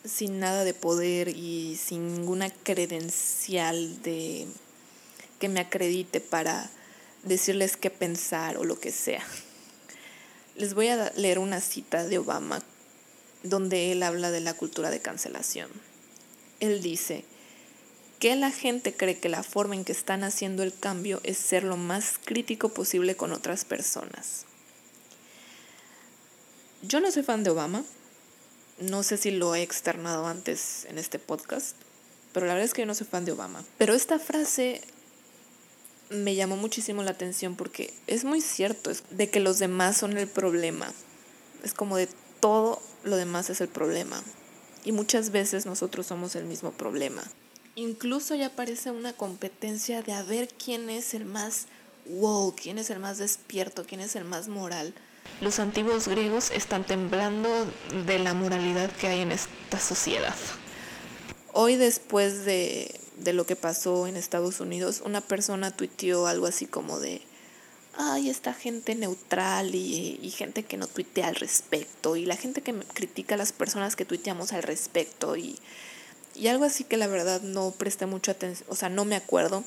sin 0.05 0.39
nada 0.39 0.63
de 0.63 0.74
poder 0.74 1.29
y 1.29 1.77
sin 1.77 2.13
ninguna 2.13 2.50
credencial 2.50 4.01
de 4.01 4.48
que 5.39 5.50
me 5.50 5.60
acredite 5.60 6.20
para 6.20 6.70
decirles 7.24 7.77
qué 7.77 7.89
pensar 7.89 8.58
o 8.58 8.63
lo 8.63 8.79
que 8.79 8.91
sea. 8.91 9.24
Les 10.55 10.74
voy 10.74 10.89
a 10.89 11.12
leer 11.15 11.39
una 11.39 11.62
cita 11.62 12.05
de 12.05 12.20
Obama 12.20 12.62
donde 13.43 13.91
él 13.91 14.03
habla 14.03 14.32
de 14.32 14.41
la 14.41 14.53
cultura 14.53 14.89
de 14.89 15.01
cancelación. 15.01 15.70
Él 16.60 16.82
dice 16.82 17.25
la 18.32 18.51
gente 18.51 18.94
cree 18.96 19.20
que 19.20 19.27
la 19.27 19.44
forma 19.44 19.75
en 19.75 19.84
que 19.84 19.92
están 19.92 20.24
haciendo 20.24 20.63
el 20.63 20.74
cambio 20.74 21.20
es 21.24 21.38
ser 21.38 21.63
lo 21.63 21.75
más 21.77 22.20
crítico 22.24 22.70
posible 22.70 23.15
con 23.15 23.34
otras 23.34 23.65
personas. 23.65 24.46
Yo 26.82 27.00
no 27.01 27.12
soy 27.12 27.24
fan 27.24 27.44
de 27.44 27.50
Obama, 27.50 27.84
no 28.80 29.03
sé 29.03 29.18
si 29.18 29.32
lo 29.32 29.56
he 29.56 29.62
externado 29.62 30.25
antes 30.25 30.86
en 30.86 30.98
este 30.98 31.20
podcast, 31.20 31.75
pero 32.32 32.46
la 32.46 32.53
verdad 32.53 32.65
es 32.65 32.74
que 32.74 32.82
yo 32.82 32.86
no 32.86 32.96
soy 32.96 33.08
fan 33.08 33.25
de 33.25 33.34
Obama. 33.34 33.63
Pero 33.77 33.94
esta 33.94 34.20
frase 34.20 34.82
me 36.10 36.36
llamó 36.36 36.56
muchísimo 36.56 37.03
la 37.03 37.12
atención 37.12 37.56
porque 37.56 37.94
es 38.08 38.24
muy 38.24 38.42
cierto 38.42 38.89
es 38.89 39.03
de 39.12 39.30
que 39.30 39.39
los 39.39 39.60
demás 39.60 39.98
son 39.98 40.18
el 40.18 40.27
problema. 40.27 40.92
Es 41.63 41.74
como 41.74 41.98
de 41.98 42.08
todo 42.39 42.82
lo 43.03 43.18
demás 43.18 43.50
es 43.50 43.62
el 43.62 43.70
problema. 43.70 44.24
Y 44.86 44.92
muchas 44.92 45.32
veces 45.32 45.65
nosotros 45.65 46.08
somos 46.08 46.36
el 46.36 46.46
mismo 46.46 46.72
problema. 46.72 47.24
Incluso 47.75 48.36
ya 48.36 48.50
parece 48.50 48.92
una 48.92 49.13
competencia 49.13 50.01
de 50.01 50.13
a 50.13 50.24
ver 50.24 50.48
quién 50.48 50.89
es 50.89 51.13
el 51.13 51.25
más 51.25 51.68
wow, 52.06 52.53
quién 52.56 52.77
es 52.77 52.89
el 52.89 53.00
más 53.00 53.18
despierto, 53.18 53.86
quién 53.86 54.01
es 54.01 54.15
el 54.15 54.25
más 54.25 54.48
moral. 54.48 54.94
Los 55.42 55.60
antiguos 55.60 56.08
griegos 56.08 56.51
están 56.51 56.86
temblando 56.86 57.50
de 58.06 58.20
la 58.20 58.34
moralidad 58.34 58.92
que 58.92 59.08
hay 59.08 59.22
en 59.22 59.32
esta 59.32 59.80
sociedad. 59.80 60.36
Hoy 61.53 61.75
después 61.77 62.46
de 62.46 63.00
de 63.18 63.34
lo 63.34 63.46
que 63.46 63.56
pasó 63.56 64.08
en 64.08 64.18
Estados 64.18 64.60
Unidos, 64.60 65.01
una 65.06 65.22
persona 65.22 65.72
tuiteó 65.72 66.27
algo 66.27 66.48
así 66.48 66.65
como 66.65 67.00
de, 67.00 67.22
ay, 67.96 68.30
esta 68.30 68.53
gente 68.53 68.96
neutral 68.96 69.75
y, 69.75 70.30
gente 70.36 70.63
que 70.63 70.77
no 70.77 70.88
tuitea 70.88 71.27
al 71.27 71.36
respecto, 71.36 72.15
y 72.15 72.25
la 72.25 72.36
gente 72.36 72.62
que 72.62 72.74
critica 72.74 73.36
a 73.36 73.38
las 73.38 73.51
personas 73.51 73.96
que 73.96 74.06
tuiteamos 74.06 74.53
al 74.53 74.63
respecto, 74.63 75.36
y, 75.36 75.58
y 76.36 76.48
algo 76.48 76.66
así 76.66 76.84
que 76.84 76.98
la 76.98 77.08
verdad 77.08 77.42
no 77.42 77.72
presté 77.72 78.06
mucha 78.06 78.32
atención, 78.34 78.68
o 78.70 78.75
sea, 78.75 78.90
no 78.90 79.06
me 79.06 79.15
acuerdo. 79.15 79.63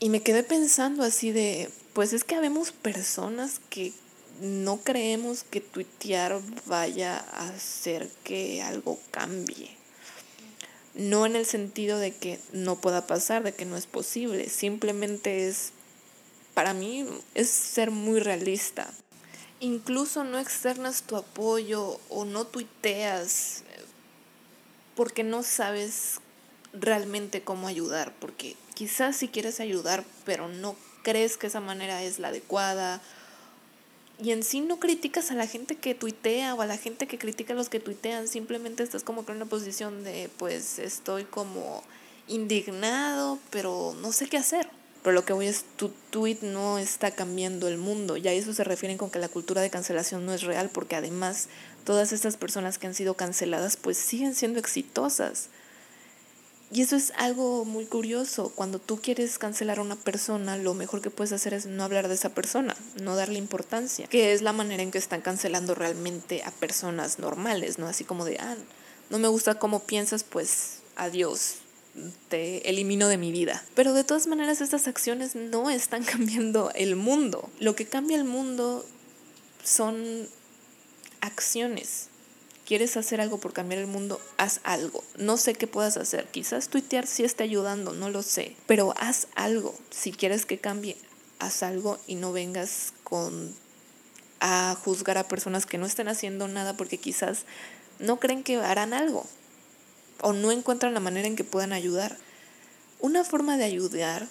Y 0.00 0.10
me 0.10 0.22
quedé 0.22 0.42
pensando 0.42 1.02
así 1.02 1.32
de, 1.32 1.70
pues 1.92 2.12
es 2.12 2.24
que 2.24 2.36
habemos 2.36 2.70
personas 2.72 3.60
que 3.68 3.92
no 4.40 4.78
creemos 4.78 5.42
que 5.42 5.60
tuitear 5.60 6.40
vaya 6.66 7.16
a 7.16 7.48
hacer 7.48 8.08
que 8.22 8.62
algo 8.62 8.98
cambie. 9.10 9.70
No 10.94 11.26
en 11.26 11.36
el 11.36 11.46
sentido 11.46 11.98
de 11.98 12.14
que 12.14 12.38
no 12.52 12.80
pueda 12.80 13.06
pasar, 13.06 13.42
de 13.42 13.52
que 13.52 13.64
no 13.64 13.76
es 13.76 13.86
posible, 13.86 14.48
simplemente 14.48 15.48
es, 15.48 15.72
para 16.54 16.74
mí, 16.74 17.06
es 17.34 17.48
ser 17.48 17.90
muy 17.90 18.20
realista. 18.20 18.92
Incluso 19.60 20.22
no 20.22 20.38
externas 20.38 21.02
tu 21.02 21.16
apoyo 21.16 21.98
o 22.08 22.24
no 22.24 22.46
tuiteas 22.46 23.64
porque 24.98 25.22
no 25.22 25.44
sabes 25.44 26.18
realmente 26.72 27.42
cómo 27.42 27.68
ayudar, 27.68 28.12
porque 28.18 28.56
quizás 28.74 29.14
si 29.14 29.28
quieres 29.28 29.60
ayudar, 29.60 30.02
pero 30.24 30.48
no 30.48 30.74
crees 31.04 31.36
que 31.36 31.46
esa 31.46 31.60
manera 31.60 32.02
es 32.02 32.18
la 32.18 32.28
adecuada 32.28 33.00
y 34.20 34.32
en 34.32 34.42
sí 34.42 34.60
no 34.60 34.80
criticas 34.80 35.30
a 35.30 35.36
la 35.36 35.46
gente 35.46 35.76
que 35.76 35.94
tuitea 35.94 36.52
o 36.56 36.62
a 36.62 36.66
la 36.66 36.76
gente 36.76 37.06
que 37.06 37.16
critica 37.16 37.52
a 37.52 37.56
los 37.56 37.68
que 37.68 37.78
tuitean, 37.78 38.26
simplemente 38.26 38.82
estás 38.82 39.04
como 39.04 39.24
que 39.24 39.30
en 39.30 39.36
una 39.36 39.46
posición 39.46 40.02
de 40.02 40.30
pues 40.36 40.80
estoy 40.80 41.22
como 41.22 41.84
indignado, 42.26 43.38
pero 43.50 43.94
no 44.02 44.10
sé 44.10 44.26
qué 44.28 44.36
hacer. 44.36 44.68
Pero 45.04 45.14
lo 45.14 45.24
que 45.24 45.32
voy 45.32 45.46
es, 45.46 45.64
tu 45.76 45.90
tweet 46.10 46.38
no 46.42 46.76
está 46.76 47.12
cambiando 47.12 47.68
el 47.68 47.78
mundo. 47.78 48.16
Y 48.16 48.26
a 48.26 48.32
eso 48.32 48.52
se 48.52 48.64
refieren 48.64 48.98
con 48.98 49.10
que 49.10 49.20
la 49.20 49.28
cultura 49.28 49.62
de 49.62 49.70
cancelación 49.70 50.26
no 50.26 50.34
es 50.34 50.42
real, 50.42 50.70
porque 50.70 50.96
además 50.96 51.48
todas 51.88 52.12
estas 52.12 52.36
personas 52.36 52.76
que 52.76 52.86
han 52.86 52.92
sido 52.92 53.14
canceladas 53.14 53.78
pues 53.78 53.96
siguen 53.96 54.34
siendo 54.34 54.58
exitosas. 54.58 55.48
Y 56.70 56.82
eso 56.82 56.96
es 56.96 57.14
algo 57.16 57.64
muy 57.64 57.86
curioso. 57.86 58.52
Cuando 58.54 58.78
tú 58.78 59.00
quieres 59.00 59.38
cancelar 59.38 59.78
a 59.78 59.80
una 59.80 59.96
persona, 59.96 60.58
lo 60.58 60.74
mejor 60.74 61.00
que 61.00 61.08
puedes 61.08 61.32
hacer 61.32 61.54
es 61.54 61.64
no 61.64 61.82
hablar 61.82 62.08
de 62.08 62.14
esa 62.14 62.34
persona, 62.34 62.76
no 63.00 63.16
darle 63.16 63.38
importancia, 63.38 64.06
que 64.06 64.34
es 64.34 64.42
la 64.42 64.52
manera 64.52 64.82
en 64.82 64.90
que 64.90 64.98
están 64.98 65.22
cancelando 65.22 65.74
realmente 65.74 66.42
a 66.44 66.50
personas 66.50 67.18
normales, 67.18 67.78
¿no? 67.78 67.86
Así 67.86 68.04
como 68.04 68.26
de, 68.26 68.36
ah, 68.38 68.58
no 69.08 69.18
me 69.18 69.28
gusta 69.28 69.58
cómo 69.58 69.80
piensas, 69.80 70.24
pues 70.24 70.80
adiós, 70.94 71.54
te 72.28 72.68
elimino 72.68 73.08
de 73.08 73.16
mi 73.16 73.32
vida. 73.32 73.64
Pero 73.74 73.94
de 73.94 74.04
todas 74.04 74.26
maneras 74.26 74.60
estas 74.60 74.88
acciones 74.88 75.36
no 75.36 75.70
están 75.70 76.04
cambiando 76.12 76.70
el 76.74 76.96
mundo. 76.96 77.48
Lo 77.60 77.74
que 77.74 77.86
cambia 77.86 78.18
el 78.18 78.24
mundo 78.24 78.84
son 79.64 80.28
acciones 81.20 82.08
quieres 82.68 82.98
hacer 82.98 83.22
algo 83.22 83.38
por 83.38 83.54
cambiar 83.54 83.80
el 83.80 83.86
mundo, 83.86 84.20
haz 84.36 84.60
algo. 84.62 85.02
No 85.16 85.38
sé 85.38 85.54
qué 85.54 85.66
puedas 85.66 85.96
hacer. 85.96 86.26
Quizás 86.26 86.68
tuitear 86.68 87.06
sí 87.06 87.24
esté 87.24 87.44
ayudando, 87.44 87.94
no 87.94 88.10
lo 88.10 88.22
sé. 88.22 88.56
Pero 88.66 88.92
haz 88.98 89.26
algo. 89.34 89.74
Si 89.88 90.12
quieres 90.12 90.44
que 90.44 90.58
cambie, 90.58 90.98
haz 91.38 91.62
algo 91.62 91.98
y 92.06 92.16
no 92.16 92.30
vengas 92.30 92.92
con 93.04 93.54
a 94.40 94.76
juzgar 94.84 95.16
a 95.16 95.26
personas 95.28 95.64
que 95.64 95.78
no 95.78 95.86
estén 95.86 96.08
haciendo 96.08 96.46
nada 96.46 96.76
porque 96.76 96.98
quizás 96.98 97.46
no 98.00 98.20
creen 98.20 98.44
que 98.44 98.56
harán 98.56 98.92
algo 98.92 99.26
o 100.20 100.34
no 100.34 100.52
encuentran 100.52 100.92
la 100.92 101.00
manera 101.00 101.26
en 101.26 101.36
que 101.36 101.44
puedan 101.44 101.72
ayudar. 101.72 102.18
Una 103.00 103.24
forma 103.24 103.56
de 103.56 103.64
ayudar 103.64 104.28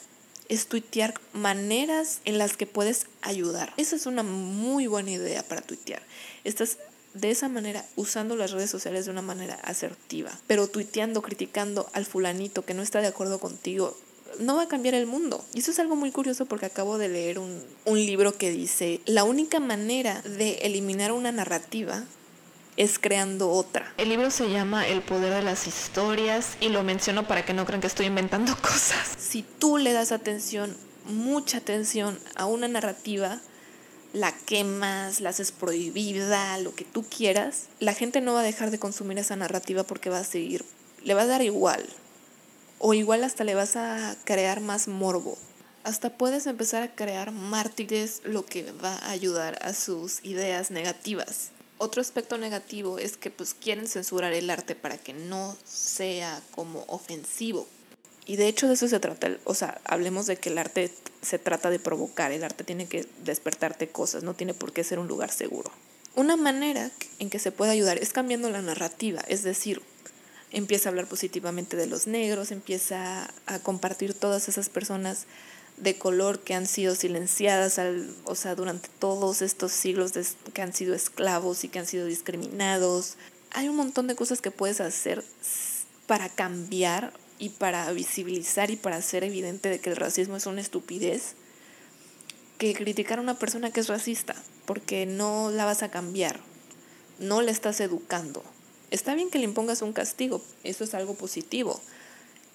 es 0.49 0.67
tuitear 0.67 1.13
maneras 1.33 2.21
en 2.25 2.37
las 2.37 2.57
que 2.57 2.65
puedes 2.65 3.07
ayudar. 3.21 3.73
Esa 3.77 3.95
es 3.95 4.05
una 4.05 4.23
muy 4.23 4.87
buena 4.87 5.11
idea 5.11 5.43
para 5.43 5.61
tuitear. 5.61 6.01
Estás 6.43 6.77
de 7.13 7.31
esa 7.31 7.49
manera, 7.49 7.83
usando 7.95 8.35
las 8.35 8.51
redes 8.51 8.69
sociales 8.69 9.05
de 9.05 9.11
una 9.11 9.21
manera 9.21 9.55
asertiva, 9.63 10.31
pero 10.45 10.67
tuiteando, 10.67 11.21
criticando 11.21 11.89
al 11.93 12.05
fulanito 12.05 12.63
que 12.63 12.73
no 12.73 12.83
está 12.83 13.01
de 13.01 13.07
acuerdo 13.07 13.39
contigo, 13.39 13.97
no 14.39 14.57
va 14.57 14.63
a 14.63 14.67
cambiar 14.67 14.93
el 14.93 15.07
mundo. 15.07 15.43
Y 15.53 15.59
eso 15.59 15.71
es 15.71 15.79
algo 15.79 15.95
muy 15.95 16.11
curioso 16.11 16.45
porque 16.45 16.67
acabo 16.67 16.97
de 16.97 17.09
leer 17.09 17.39
un, 17.39 17.63
un 17.85 17.97
libro 17.97 18.37
que 18.37 18.51
dice, 18.51 19.01
la 19.05 19.23
única 19.23 19.59
manera 19.59 20.21
de 20.21 20.59
eliminar 20.63 21.11
una 21.11 21.31
narrativa 21.31 22.03
es 22.77 22.99
creando 22.99 23.49
otra. 23.49 23.91
El 23.97 24.09
libro 24.09 24.31
se 24.31 24.49
llama 24.49 24.87
El 24.87 25.01
poder 25.01 25.33
de 25.33 25.41
las 25.41 25.67
historias 25.67 26.55
y 26.61 26.69
lo 26.69 26.83
menciono 26.83 27.27
para 27.27 27.43
que 27.43 27.53
no 27.53 27.65
crean 27.65 27.81
que 27.81 27.87
estoy 27.87 28.05
inventando 28.05 28.55
cosas. 28.61 29.09
Si 29.17 29.43
tú 29.43 29.77
le 29.77 29.91
das 29.91 30.11
atención, 30.11 30.77
mucha 31.05 31.57
atención 31.57 32.19
a 32.35 32.45
una 32.45 32.67
narrativa, 32.67 33.39
la 34.13 34.31
quemas, 34.31 35.19
la 35.19 35.31
haces 35.31 35.51
prohibida, 35.51 36.57
lo 36.59 36.73
que 36.75 36.85
tú 36.85 37.03
quieras, 37.03 37.65
la 37.79 37.93
gente 37.93 38.21
no 38.21 38.33
va 38.33 38.41
a 38.41 38.43
dejar 38.43 38.71
de 38.71 38.79
consumir 38.79 39.17
esa 39.17 39.35
narrativa 39.35 39.83
porque 39.83 40.09
va 40.09 40.19
a 40.19 40.23
seguir, 40.23 40.63
le 41.03 41.13
va 41.13 41.23
a 41.23 41.27
dar 41.27 41.41
igual. 41.41 41.83
O 42.79 42.93
igual 42.93 43.23
hasta 43.23 43.43
le 43.43 43.55
vas 43.55 43.75
a 43.75 44.15
crear 44.23 44.61
más 44.61 44.87
morbo. 44.87 45.35
Hasta 45.83 46.15
puedes 46.15 46.45
empezar 46.45 46.83
a 46.83 46.93
crear 46.93 47.31
mártires, 47.31 48.21
lo 48.23 48.45
que 48.45 48.71
va 48.83 48.93
a 48.97 49.09
ayudar 49.09 49.57
a 49.63 49.73
sus 49.73 50.23
ideas 50.23 50.69
negativas. 50.69 51.51
Otro 51.77 52.01
aspecto 52.01 52.37
negativo 52.37 52.97
es 52.99 53.17
que 53.17 53.29
pues 53.29 53.53
quieren 53.53 53.87
censurar 53.87 54.33
el 54.33 54.49
arte 54.49 54.75
para 54.75 54.97
que 54.97 55.13
no 55.13 55.55
sea 55.65 56.41
como 56.51 56.83
ofensivo 56.87 57.67
y 58.27 58.35
de 58.35 58.49
hecho 58.49 58.67
de 58.67 58.73
eso 58.73 58.89
se 58.89 58.99
trata, 58.99 59.37
o 59.45 59.53
sea, 59.53 59.79
hablemos 59.85 60.27
de 60.27 60.35
que 60.35 60.49
el 60.49 60.57
arte 60.57 60.91
se 61.21 61.39
trata 61.39 61.69
de 61.69 61.79
provocar, 61.79 62.33
el 62.33 62.43
arte 62.43 62.65
tiene 62.65 62.85
que 62.85 63.07
despertarte 63.23 63.87
cosas, 63.87 64.23
no 64.23 64.33
tiene 64.33 64.53
por 64.53 64.73
qué 64.73 64.83
ser 64.83 64.99
un 64.99 65.07
lugar 65.07 65.31
seguro. 65.31 65.71
Una 66.13 66.35
manera 66.35 66.91
en 67.19 67.29
que 67.29 67.39
se 67.39 67.53
puede 67.53 67.71
ayudar 67.71 67.97
es 67.99 68.11
cambiando 68.11 68.49
la 68.49 68.61
narrativa, 68.61 69.21
es 69.29 69.43
decir, 69.43 69.81
empieza 70.51 70.89
a 70.89 70.91
hablar 70.91 71.07
positivamente 71.07 71.77
de 71.77 71.87
los 71.87 72.05
negros, 72.05 72.51
empieza 72.51 73.29
a 73.45 73.59
compartir 73.59 74.13
todas 74.13 74.49
esas 74.49 74.67
personas 74.67 75.25
de 75.77 75.95
color 75.95 76.39
que 76.39 76.55
han 76.55 76.65
sido 76.65 76.95
silenciadas, 76.95 77.77
al, 77.77 78.09
o 78.25 78.35
sea, 78.35 78.55
durante 78.55 78.89
todos 78.99 79.41
estos 79.41 79.71
siglos 79.71 80.13
que 80.53 80.61
han 80.61 80.73
sido 80.73 80.95
esclavos 80.95 81.63
y 81.63 81.69
que 81.69 81.79
han 81.79 81.85
sido 81.85 82.07
discriminados. 82.07 83.15
Hay 83.51 83.69
un 83.69 83.75
montón 83.75 84.07
de 84.07 84.15
cosas 84.15 84.41
que 84.41 84.51
puedes 84.51 84.81
hacer 84.81 85.23
para 86.07 86.29
cambiar 86.29 87.13
y 87.39 87.49
para 87.49 87.91
visibilizar 87.91 88.71
y 88.71 88.75
para 88.75 88.97
hacer 88.97 89.23
evidente 89.23 89.69
de 89.69 89.79
que 89.79 89.91
el 89.91 89.95
racismo 89.95 90.35
es 90.35 90.47
una 90.47 90.61
estupidez 90.61 91.35
que 92.57 92.73
criticar 92.73 93.19
a 93.19 93.21
una 93.21 93.37
persona 93.37 93.69
que 93.69 93.79
es 93.79 93.87
racista, 93.87 94.35
porque 94.65 95.05
no 95.05 95.51
la 95.51 95.65
vas 95.65 95.83
a 95.83 95.91
cambiar, 95.91 96.39
no 97.19 97.43
le 97.43 97.51
estás 97.51 97.79
educando. 97.81 98.43
Está 98.89 99.13
bien 99.13 99.29
que 99.29 99.37
le 99.37 99.43
impongas 99.43 99.83
un 99.83 99.93
castigo, 99.93 100.41
eso 100.63 100.83
es 100.83 100.95
algo 100.95 101.13
positivo, 101.13 101.79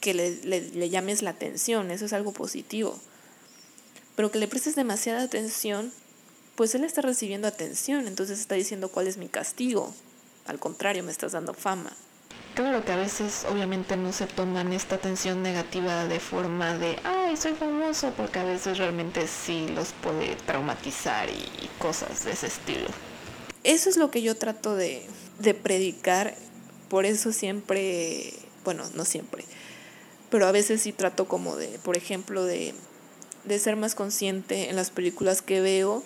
que 0.01 0.13
le 0.13 0.91
llames 0.91 1.23
la 1.23 1.31
atención, 1.31 1.93
eso 1.93 2.07
es 2.07 2.13
algo 2.13 2.33
positivo 2.33 2.99
pero 4.16 4.31
que 4.31 4.38
le 4.38 4.48
prestes 4.48 4.77
demasiada 4.77 5.22
atención, 5.22 5.92
pues 6.57 6.75
él 6.75 6.85
está 6.85 7.01
recibiendo 7.03 7.48
atención, 7.48 8.07
entonces 8.07 8.40
está 8.40 8.55
diciendo 8.55 8.88
cuál 8.88 9.07
es 9.07 9.16
mi 9.16 9.29
castigo. 9.29 9.94
Al 10.46 10.59
contrario, 10.59 11.03
me 11.03 11.12
estás 11.12 11.33
dando 11.33 11.55
fama. 11.55 11.92
Claro 12.55 12.85
que 12.85 12.92
a 12.92 12.96
veces 12.96 13.46
obviamente 13.51 13.96
no 13.96 14.12
se 14.12 14.27
toman 14.27 14.75
esta 14.75 14.96
atención 14.96 15.42
negativa 15.42 16.07
de 16.07 16.20
forma 16.20 16.77
de, 16.77 16.98
ay, 17.03 17.35
soy 17.37 17.53
famoso, 17.53 18.12
porque 18.14 18.40
a 18.40 18.44
veces 18.44 18.77
realmente 18.77 19.27
sí 19.27 19.68
los 19.75 19.92
puede 20.03 20.37
traumatizar 20.37 21.31
y 21.31 21.70
cosas 21.79 22.27
de 22.27 22.33
ese 22.33 22.48
estilo. 22.48 22.88
Eso 23.64 23.88
es 23.88 23.96
lo 23.96 24.11
que 24.11 24.20
yo 24.20 24.37
trato 24.37 24.75
de, 24.75 25.07
de 25.38 25.55
predicar, 25.55 26.35
por 26.90 27.07
eso 27.07 27.33
siempre, 27.33 28.35
bueno, 28.64 28.85
no 28.94 29.07
siempre, 29.07 29.44
pero 30.29 30.46
a 30.46 30.53
veces 30.53 30.83
sí 30.83 30.92
trato 30.92 31.27
como 31.27 31.57
de, 31.57 31.79
por 31.79 31.96
ejemplo, 31.96 32.44
de 32.44 32.75
de 33.45 33.59
ser 33.59 33.77
más 33.77 33.95
consciente 33.95 34.69
en 34.71 34.77
las 34.77 34.91
películas 34.91 35.43
que 35.43 35.61
veo, 35.61 36.03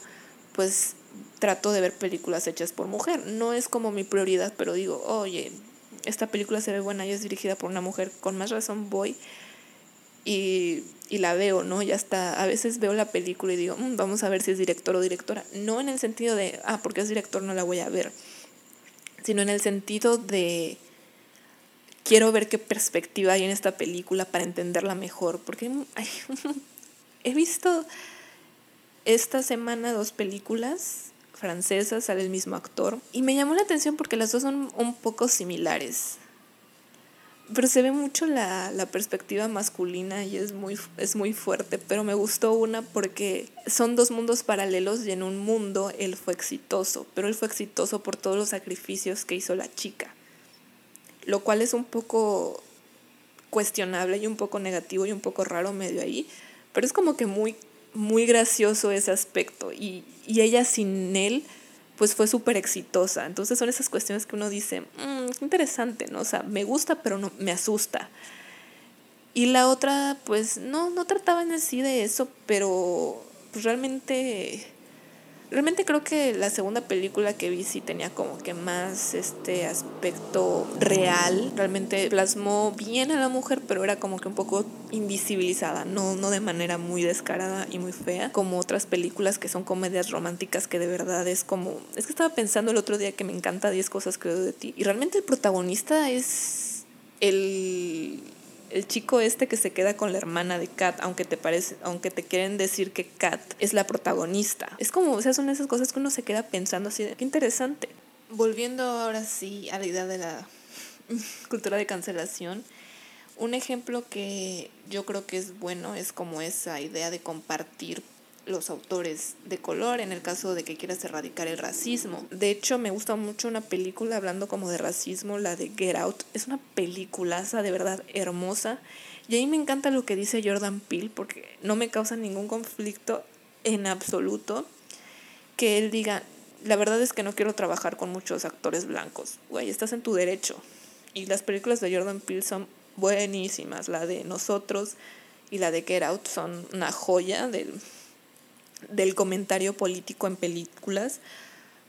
pues 0.52 0.94
trato 1.38 1.72
de 1.72 1.80
ver 1.80 1.92
películas 1.92 2.46
hechas 2.46 2.72
por 2.72 2.86
mujer. 2.86 3.26
No 3.26 3.52
es 3.52 3.68
como 3.68 3.90
mi 3.90 4.04
prioridad, 4.04 4.52
pero 4.56 4.72
digo, 4.72 5.02
oye, 5.06 5.52
esta 6.04 6.26
película 6.26 6.60
se 6.60 6.72
ve 6.72 6.80
buena 6.80 7.06
y 7.06 7.10
es 7.10 7.22
dirigida 7.22 7.56
por 7.56 7.70
una 7.70 7.80
mujer, 7.80 8.10
con 8.20 8.36
más 8.38 8.50
razón 8.50 8.90
voy 8.90 9.16
y, 10.24 10.82
y 11.08 11.18
la 11.18 11.34
veo, 11.34 11.62
¿no? 11.62 11.82
Ya 11.82 11.94
está, 11.94 12.42
a 12.42 12.46
veces 12.46 12.80
veo 12.80 12.92
la 12.94 13.10
película 13.10 13.52
y 13.52 13.56
digo, 13.56 13.76
mm, 13.76 13.96
vamos 13.96 14.22
a 14.24 14.28
ver 14.28 14.42
si 14.42 14.50
es 14.50 14.58
director 14.58 14.96
o 14.96 15.00
directora. 15.00 15.44
No 15.54 15.80
en 15.80 15.88
el 15.88 15.98
sentido 15.98 16.34
de, 16.34 16.60
ah, 16.64 16.80
porque 16.82 17.00
es 17.00 17.08
director 17.08 17.42
no 17.42 17.54
la 17.54 17.62
voy 17.62 17.80
a 17.80 17.88
ver, 17.88 18.12
sino 19.22 19.42
en 19.42 19.48
el 19.48 19.60
sentido 19.60 20.18
de 20.18 20.78
quiero 22.04 22.32
ver 22.32 22.48
qué 22.48 22.58
perspectiva 22.58 23.34
hay 23.34 23.44
en 23.44 23.50
esta 23.50 23.76
película 23.76 24.24
para 24.24 24.44
entenderla 24.44 24.94
mejor, 24.94 25.40
porque 25.40 25.70
he 27.26 27.34
visto 27.34 27.84
esta 29.04 29.42
semana 29.42 29.92
dos 29.92 30.12
películas 30.12 31.06
francesas, 31.34 32.04
sale 32.04 32.22
el 32.22 32.30
mismo 32.30 32.54
actor, 32.54 32.98
y 33.12 33.22
me 33.22 33.34
llamó 33.34 33.54
la 33.54 33.62
atención 33.62 33.96
porque 33.96 34.16
las 34.16 34.30
dos 34.30 34.42
son 34.42 34.72
un 34.76 34.94
poco 34.94 35.26
similares. 35.26 36.18
Pero 37.52 37.66
se 37.66 37.82
ve 37.82 37.90
mucho 37.90 38.26
la, 38.26 38.70
la 38.70 38.86
perspectiva 38.86 39.48
masculina 39.48 40.24
y 40.24 40.36
es 40.36 40.52
muy, 40.52 40.78
es 40.98 41.16
muy 41.16 41.32
fuerte, 41.32 41.78
pero 41.78 42.04
me 42.04 42.14
gustó 42.14 42.52
una 42.52 42.82
porque 42.82 43.48
son 43.66 43.96
dos 43.96 44.12
mundos 44.12 44.44
paralelos 44.44 45.04
y 45.04 45.10
en 45.10 45.24
un 45.24 45.36
mundo 45.36 45.92
él 45.98 46.16
fue 46.16 46.32
exitoso, 46.32 47.06
pero 47.14 47.26
él 47.26 47.34
fue 47.34 47.48
exitoso 47.48 48.04
por 48.04 48.16
todos 48.16 48.36
los 48.36 48.50
sacrificios 48.50 49.24
que 49.24 49.34
hizo 49.34 49.56
la 49.56 49.72
chica, 49.74 50.14
lo 51.24 51.40
cual 51.40 51.60
es 51.60 51.74
un 51.74 51.84
poco 51.84 52.62
cuestionable 53.50 54.18
y 54.18 54.28
un 54.28 54.36
poco 54.36 54.60
negativo 54.60 55.06
y 55.06 55.12
un 55.12 55.20
poco 55.20 55.44
raro 55.44 55.72
medio 55.72 56.02
ahí, 56.02 56.28
pero 56.76 56.86
es 56.86 56.92
como 56.92 57.16
que 57.16 57.24
muy, 57.24 57.56
muy 57.94 58.26
gracioso 58.26 58.90
ese 58.90 59.10
aspecto. 59.10 59.72
Y, 59.72 60.04
y 60.26 60.42
ella 60.42 60.62
sin 60.66 61.16
él, 61.16 61.42
pues 61.96 62.14
fue 62.14 62.26
súper 62.26 62.58
exitosa. 62.58 63.24
Entonces 63.24 63.58
son 63.58 63.70
esas 63.70 63.88
cuestiones 63.88 64.26
que 64.26 64.36
uno 64.36 64.50
dice, 64.50 64.82
mmm, 64.82 65.30
interesante, 65.40 66.06
¿no? 66.08 66.20
O 66.20 66.24
sea, 66.26 66.42
me 66.42 66.64
gusta, 66.64 67.02
pero 67.02 67.16
no 67.16 67.32
me 67.38 67.50
asusta. 67.50 68.10
Y 69.32 69.46
la 69.46 69.68
otra, 69.68 70.18
pues 70.24 70.58
no, 70.58 70.90
no 70.90 71.06
trataba 71.06 71.40
en 71.40 71.58
sí 71.62 71.80
de 71.80 72.04
eso, 72.04 72.28
pero 72.44 73.24
pues 73.52 73.64
realmente 73.64 74.66
Realmente 75.50 75.84
creo 75.84 76.02
que 76.02 76.34
la 76.34 76.50
segunda 76.50 76.80
película 76.80 77.32
que 77.32 77.50
vi 77.50 77.62
sí 77.62 77.80
tenía 77.80 78.10
como 78.10 78.38
que 78.38 78.52
más 78.52 79.14
este 79.14 79.66
aspecto 79.66 80.66
real. 80.80 81.52
Realmente 81.54 82.08
plasmó 82.08 82.72
bien 82.72 83.12
a 83.12 83.20
la 83.20 83.28
mujer, 83.28 83.60
pero 83.66 83.84
era 83.84 83.96
como 83.96 84.18
que 84.18 84.28
un 84.28 84.34
poco 84.34 84.64
invisibilizada, 84.90 85.84
no, 85.84 86.16
no 86.16 86.30
de 86.30 86.40
manera 86.40 86.78
muy 86.78 87.02
descarada 87.02 87.66
y 87.70 87.78
muy 87.78 87.92
fea, 87.92 88.32
como 88.32 88.58
otras 88.58 88.86
películas 88.86 89.38
que 89.38 89.48
son 89.48 89.62
comedias 89.62 90.10
románticas 90.10 90.66
que 90.66 90.78
de 90.78 90.86
verdad 90.86 91.26
es 91.28 91.44
como... 91.44 91.80
Es 91.94 92.06
que 92.06 92.12
estaba 92.12 92.34
pensando 92.34 92.72
el 92.72 92.76
otro 92.76 92.98
día 92.98 93.12
que 93.12 93.24
me 93.24 93.32
encanta 93.32 93.70
10 93.70 93.88
cosas 93.88 94.18
que 94.18 94.28
de 94.28 94.52
ti. 94.52 94.74
Y 94.76 94.84
realmente 94.84 95.18
el 95.18 95.24
protagonista 95.24 96.10
es 96.10 96.84
el 97.20 98.20
el 98.76 98.86
chico 98.86 99.20
este 99.20 99.48
que 99.48 99.56
se 99.56 99.70
queda 99.70 99.96
con 99.96 100.12
la 100.12 100.18
hermana 100.18 100.58
de 100.58 100.68
Kat, 100.68 101.00
aunque 101.00 101.24
te 101.24 101.38
parece, 101.38 101.76
aunque 101.82 102.10
te 102.10 102.22
quieren 102.22 102.58
decir 102.58 102.92
que 102.92 103.06
Kat 103.06 103.40
es 103.58 103.72
la 103.72 103.86
protagonista. 103.86 104.68
Es 104.78 104.92
como, 104.92 105.12
o 105.12 105.22
sea, 105.22 105.32
son 105.32 105.48
esas 105.48 105.66
cosas 105.66 105.94
que 105.94 105.98
uno 105.98 106.10
se 106.10 106.22
queda 106.22 106.42
pensando 106.42 106.90
así, 106.90 107.02
de, 107.02 107.14
qué 107.14 107.24
interesante. 107.24 107.88
Volviendo 108.28 108.82
ahora 108.82 109.24
sí 109.24 109.70
a 109.70 109.78
la 109.78 109.86
idea 109.86 110.06
de 110.06 110.18
la 110.18 110.46
cultura 111.48 111.78
de 111.78 111.86
cancelación, 111.86 112.64
un 113.38 113.54
ejemplo 113.54 114.04
que 114.06 114.70
yo 114.90 115.06
creo 115.06 115.26
que 115.26 115.38
es 115.38 115.58
bueno 115.58 115.94
es 115.94 116.12
como 116.12 116.42
esa 116.42 116.78
idea 116.78 117.10
de 117.10 117.18
compartir 117.18 118.02
los 118.46 118.70
autores 118.70 119.34
de 119.44 119.58
color 119.58 120.00
en 120.00 120.12
el 120.12 120.22
caso 120.22 120.54
de 120.54 120.64
que 120.64 120.76
quieras 120.76 121.04
erradicar 121.04 121.48
el 121.48 121.58
racismo. 121.58 122.24
De 122.30 122.50
hecho, 122.50 122.78
me 122.78 122.90
gusta 122.90 123.16
mucho 123.16 123.48
una 123.48 123.60
película 123.60 124.16
hablando 124.16 124.46
como 124.46 124.70
de 124.70 124.78
racismo, 124.78 125.38
la 125.38 125.56
de 125.56 125.72
Get 125.76 125.96
Out. 125.96 126.22
Es 126.32 126.46
una 126.46 126.58
peliculaza 126.74 127.62
de 127.62 127.72
verdad 127.72 128.02
hermosa. 128.14 128.78
Y 129.28 129.34
ahí 129.34 129.46
me 129.46 129.56
encanta 129.56 129.90
lo 129.90 130.04
que 130.04 130.14
dice 130.14 130.42
Jordan 130.44 130.80
Peele 130.80 131.10
porque 131.12 131.44
no 131.62 131.74
me 131.74 131.90
causa 131.90 132.14
ningún 132.16 132.46
conflicto 132.46 133.24
en 133.64 133.88
absoluto 133.88 134.64
que 135.56 135.78
él 135.78 135.90
diga, 135.90 136.22
la 136.64 136.76
verdad 136.76 137.02
es 137.02 137.12
que 137.12 137.24
no 137.24 137.34
quiero 137.34 137.54
trabajar 137.54 137.96
con 137.96 138.10
muchos 138.10 138.44
actores 138.44 138.86
blancos. 138.86 139.38
Güey, 139.50 139.68
estás 139.70 139.92
en 139.92 140.02
tu 140.02 140.14
derecho. 140.14 140.56
Y 141.14 141.26
las 141.26 141.42
películas 141.42 141.80
de 141.80 141.94
Jordan 141.94 142.20
Peele 142.20 142.42
son 142.42 142.68
buenísimas. 142.94 143.88
La 143.88 144.06
de 144.06 144.22
Nosotros 144.22 144.94
y 145.50 145.58
la 145.58 145.72
de 145.72 145.82
Get 145.82 146.04
Out 146.04 146.28
son 146.28 146.66
una 146.72 146.92
joya 146.92 147.48
del 147.48 147.72
del 148.90 149.14
comentario 149.14 149.76
político 149.76 150.26
en 150.26 150.36
películas, 150.36 151.20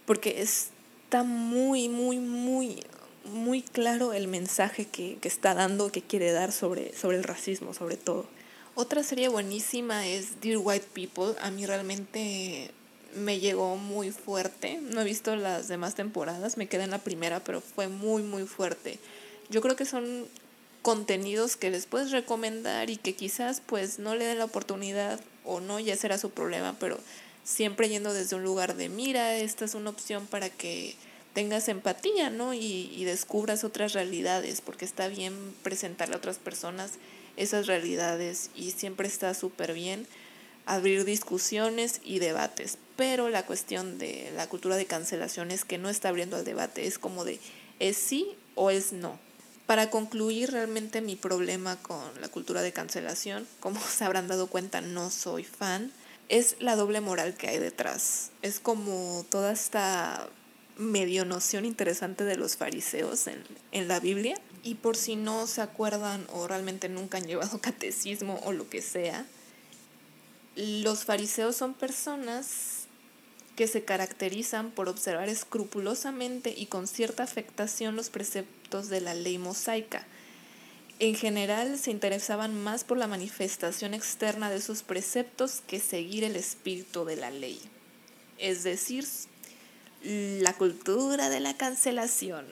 porque 0.06 0.40
está 0.40 1.22
muy, 1.22 1.88
muy, 1.88 2.18
muy, 2.18 2.82
muy 3.24 3.62
claro 3.62 4.12
el 4.12 4.28
mensaje 4.28 4.86
que, 4.86 5.18
está 5.22 5.54
dando, 5.54 5.92
que 5.92 6.02
quiere 6.02 6.32
dar 6.32 6.52
sobre, 6.52 6.94
sobre 6.96 7.18
el 7.18 7.24
racismo, 7.24 7.74
sobre 7.74 7.96
todo. 7.96 8.26
Otra 8.74 9.02
serie 9.02 9.28
buenísima 9.28 10.06
es 10.06 10.40
Dear 10.40 10.58
White 10.58 10.86
People. 10.92 11.34
A 11.40 11.50
mí 11.50 11.66
realmente 11.66 12.70
me 13.14 13.40
llegó 13.40 13.76
muy 13.76 14.12
fuerte. 14.12 14.80
No 14.80 15.00
he 15.00 15.04
visto 15.04 15.34
las 15.36 15.68
demás 15.68 15.94
temporadas, 15.94 16.56
me 16.56 16.68
quedé 16.68 16.84
en 16.84 16.90
la 16.90 16.98
primera, 16.98 17.40
pero 17.42 17.60
fue 17.60 17.88
muy, 17.88 18.22
muy 18.22 18.44
fuerte. 18.44 18.98
Yo 19.50 19.60
creo 19.60 19.76
que 19.76 19.84
son 19.84 20.26
contenidos 20.82 21.56
que 21.56 21.70
les 21.70 21.86
puedes 21.86 22.12
recomendar 22.12 22.88
y 22.88 22.96
que 22.96 23.14
quizás 23.14 23.60
pues 23.64 23.98
no 23.98 24.14
le 24.14 24.24
den 24.24 24.38
la 24.38 24.44
oportunidad 24.44 25.20
o 25.48 25.60
no, 25.60 25.80
ya 25.80 25.96
será 25.96 26.18
su 26.18 26.30
problema, 26.30 26.76
pero 26.78 26.98
siempre 27.42 27.88
yendo 27.88 28.12
desde 28.12 28.36
un 28.36 28.44
lugar 28.44 28.76
de 28.76 28.88
mira, 28.88 29.36
esta 29.36 29.64
es 29.64 29.74
una 29.74 29.90
opción 29.90 30.26
para 30.26 30.50
que 30.50 30.94
tengas 31.32 31.68
empatía, 31.68 32.30
¿no? 32.30 32.52
Y, 32.52 32.92
y 32.94 33.04
descubras 33.04 33.64
otras 33.64 33.94
realidades, 33.94 34.60
porque 34.60 34.84
está 34.84 35.08
bien 35.08 35.34
presentarle 35.62 36.14
a 36.14 36.18
otras 36.18 36.38
personas 36.38 36.92
esas 37.36 37.66
realidades 37.66 38.50
y 38.54 38.72
siempre 38.72 39.08
está 39.08 39.32
súper 39.32 39.72
bien 39.72 40.06
abrir 40.66 41.04
discusiones 41.04 42.00
y 42.04 42.18
debates. 42.18 42.76
Pero 42.96 43.30
la 43.30 43.46
cuestión 43.46 43.98
de 43.98 44.30
la 44.36 44.48
cultura 44.48 44.76
de 44.76 44.86
cancelación 44.86 45.50
es 45.50 45.64
que 45.64 45.78
no 45.78 45.88
está 45.88 46.10
abriendo 46.10 46.36
al 46.36 46.44
debate, 46.44 46.86
es 46.86 46.98
como 46.98 47.24
de 47.24 47.38
es 47.78 47.96
sí 47.96 48.36
o 48.54 48.70
es 48.70 48.92
no. 48.92 49.18
Para 49.68 49.90
concluir, 49.90 50.50
realmente 50.50 51.02
mi 51.02 51.14
problema 51.14 51.76
con 51.76 52.00
la 52.22 52.30
cultura 52.30 52.62
de 52.62 52.72
cancelación, 52.72 53.46
como 53.60 53.78
se 53.78 54.02
habrán 54.02 54.26
dado 54.26 54.46
cuenta, 54.46 54.80
no 54.80 55.10
soy 55.10 55.44
fan, 55.44 55.92
es 56.30 56.56
la 56.58 56.74
doble 56.74 57.02
moral 57.02 57.34
que 57.34 57.48
hay 57.48 57.58
detrás. 57.58 58.30
Es 58.40 58.60
como 58.60 59.26
toda 59.28 59.52
esta 59.52 60.26
medio 60.78 61.26
noción 61.26 61.66
interesante 61.66 62.24
de 62.24 62.36
los 62.36 62.56
fariseos 62.56 63.26
en, 63.26 63.44
en 63.72 63.88
la 63.88 64.00
Biblia. 64.00 64.40
Y 64.62 64.76
por 64.76 64.96
si 64.96 65.16
no 65.16 65.46
se 65.46 65.60
acuerdan 65.60 66.26
o 66.32 66.48
realmente 66.48 66.88
nunca 66.88 67.18
han 67.18 67.26
llevado 67.26 67.60
catecismo 67.60 68.40
o 68.44 68.52
lo 68.52 68.70
que 68.70 68.80
sea, 68.80 69.26
los 70.56 71.04
fariseos 71.04 71.56
son 71.56 71.74
personas 71.74 72.86
que 73.54 73.66
se 73.66 73.84
caracterizan 73.84 74.70
por 74.70 74.88
observar 74.88 75.28
escrupulosamente 75.28 76.54
y 76.56 76.66
con 76.66 76.86
cierta 76.86 77.22
afectación 77.22 77.96
los 77.96 78.08
preceptos 78.08 78.57
de 78.70 79.00
la 79.00 79.14
ley 79.14 79.38
mosaica. 79.38 80.06
En 81.00 81.14
general 81.14 81.78
se 81.78 81.90
interesaban 81.90 82.60
más 82.60 82.84
por 82.84 82.98
la 82.98 83.06
manifestación 83.06 83.94
externa 83.94 84.50
de 84.50 84.60
sus 84.60 84.82
preceptos 84.82 85.62
que 85.66 85.80
seguir 85.80 86.24
el 86.24 86.36
espíritu 86.36 87.04
de 87.04 87.16
la 87.16 87.30
ley. 87.30 87.60
Es 88.36 88.62
decir, 88.62 89.06
la 90.02 90.52
cultura 90.54 91.30
de 91.30 91.40
la 91.40 91.56
cancelación. 91.56 92.46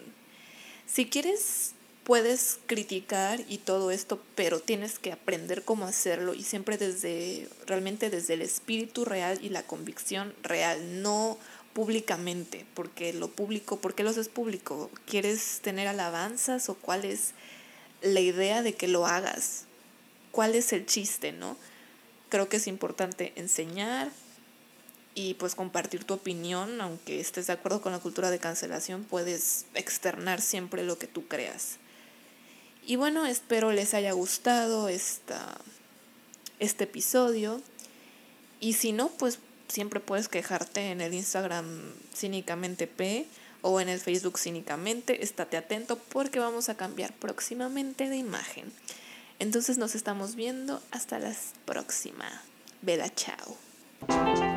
Si 0.87 1.07
quieres 1.07 1.75
puedes 2.07 2.61
criticar 2.67 3.41
y 3.49 3.59
todo 3.59 3.91
esto, 3.91 4.23
pero 4.37 4.61
tienes 4.61 5.01
que 5.01 5.11
aprender 5.11 5.65
cómo 5.65 5.87
hacerlo 5.87 6.35
y 6.35 6.45
siempre 6.45 6.79
desde, 6.79 7.49
realmente 7.67 8.11
desde 8.11 8.35
el 8.35 8.43
espíritu 8.43 9.05
real 9.05 9.41
y 9.43 9.49
la 9.49 9.65
convicción 9.65 10.33
real, 10.45 11.03
no 11.03 11.37
públicamente, 11.77 12.65
porque 12.73 13.13
lo 13.13 13.29
público, 13.29 13.77
¿por 13.77 13.95
qué 13.95 14.03
lo 14.03 14.09
haces 14.09 14.31
público? 14.31 14.91
¿Quieres 15.05 15.61
tener 15.61 15.89
alabanzas 15.89 16.71
o 16.71 16.75
cuál 16.75 17.05
es 17.05 17.35
la 18.01 18.21
idea 18.21 18.63
de 18.63 18.73
que 18.73 18.89
lo 18.89 19.07
hagas? 19.07 19.65
¿Cuál 20.33 20.55
es 20.55 20.73
el 20.73 20.87
chiste, 20.87 21.33
no? 21.33 21.59
Creo 22.31 22.49
que 22.49 22.57
es 22.57 22.67
importante 22.67 23.35
enseñar 23.37 24.11
y 25.15 25.35
pues 25.35 25.55
compartir 25.55 26.05
tu 26.05 26.15
opinión, 26.15 26.81
aunque 26.81 27.21
estés 27.21 27.49
de 27.49 27.53
acuerdo 27.53 27.83
con 27.83 27.93
la 27.93 27.99
cultura 27.99 28.31
de 28.31 28.39
cancelación, 28.39 29.05
puedes 29.05 29.67
externar 29.75 30.41
siempre 30.41 30.83
lo 30.83 30.99
que 30.99 31.07
tú 31.07 31.29
creas. 31.29 31.77
Y 32.87 32.97
bueno, 32.97 33.27
espero 33.27 33.71
les 33.73 33.93
haya 33.93 34.13
gustado 34.13 34.89
esta, 34.89 35.59
este 36.59 36.85
episodio. 36.85 37.61
Y 38.61 38.73
si 38.73 38.93
no, 38.93 39.11
pues 39.11 39.41
siempre 39.69 40.01
puedes 40.01 40.29
quejarte 40.29 40.91
en 40.91 41.01
el 41.01 41.15
Instagram 41.15 41.67
cínicamente 42.15 42.87
P 42.87 43.27
o 43.63 43.81
en 43.81 43.89
el 43.89 44.01
Facebook 44.01 44.39
cínicamente. 44.39 45.23
Estate 45.23 45.57
atento 45.57 45.99
porque 45.99 46.39
vamos 46.39 46.69
a 46.69 46.77
cambiar 46.77 47.13
próximamente 47.13 48.09
de 48.09 48.17
imagen. 48.17 48.73
Entonces 49.39 49.79
nos 49.79 49.95
estamos 49.95 50.35
viendo 50.35 50.83
hasta 50.91 51.19
la 51.19 51.35
próxima. 51.65 52.43
Vela, 52.83 53.13
chao. 53.15 54.56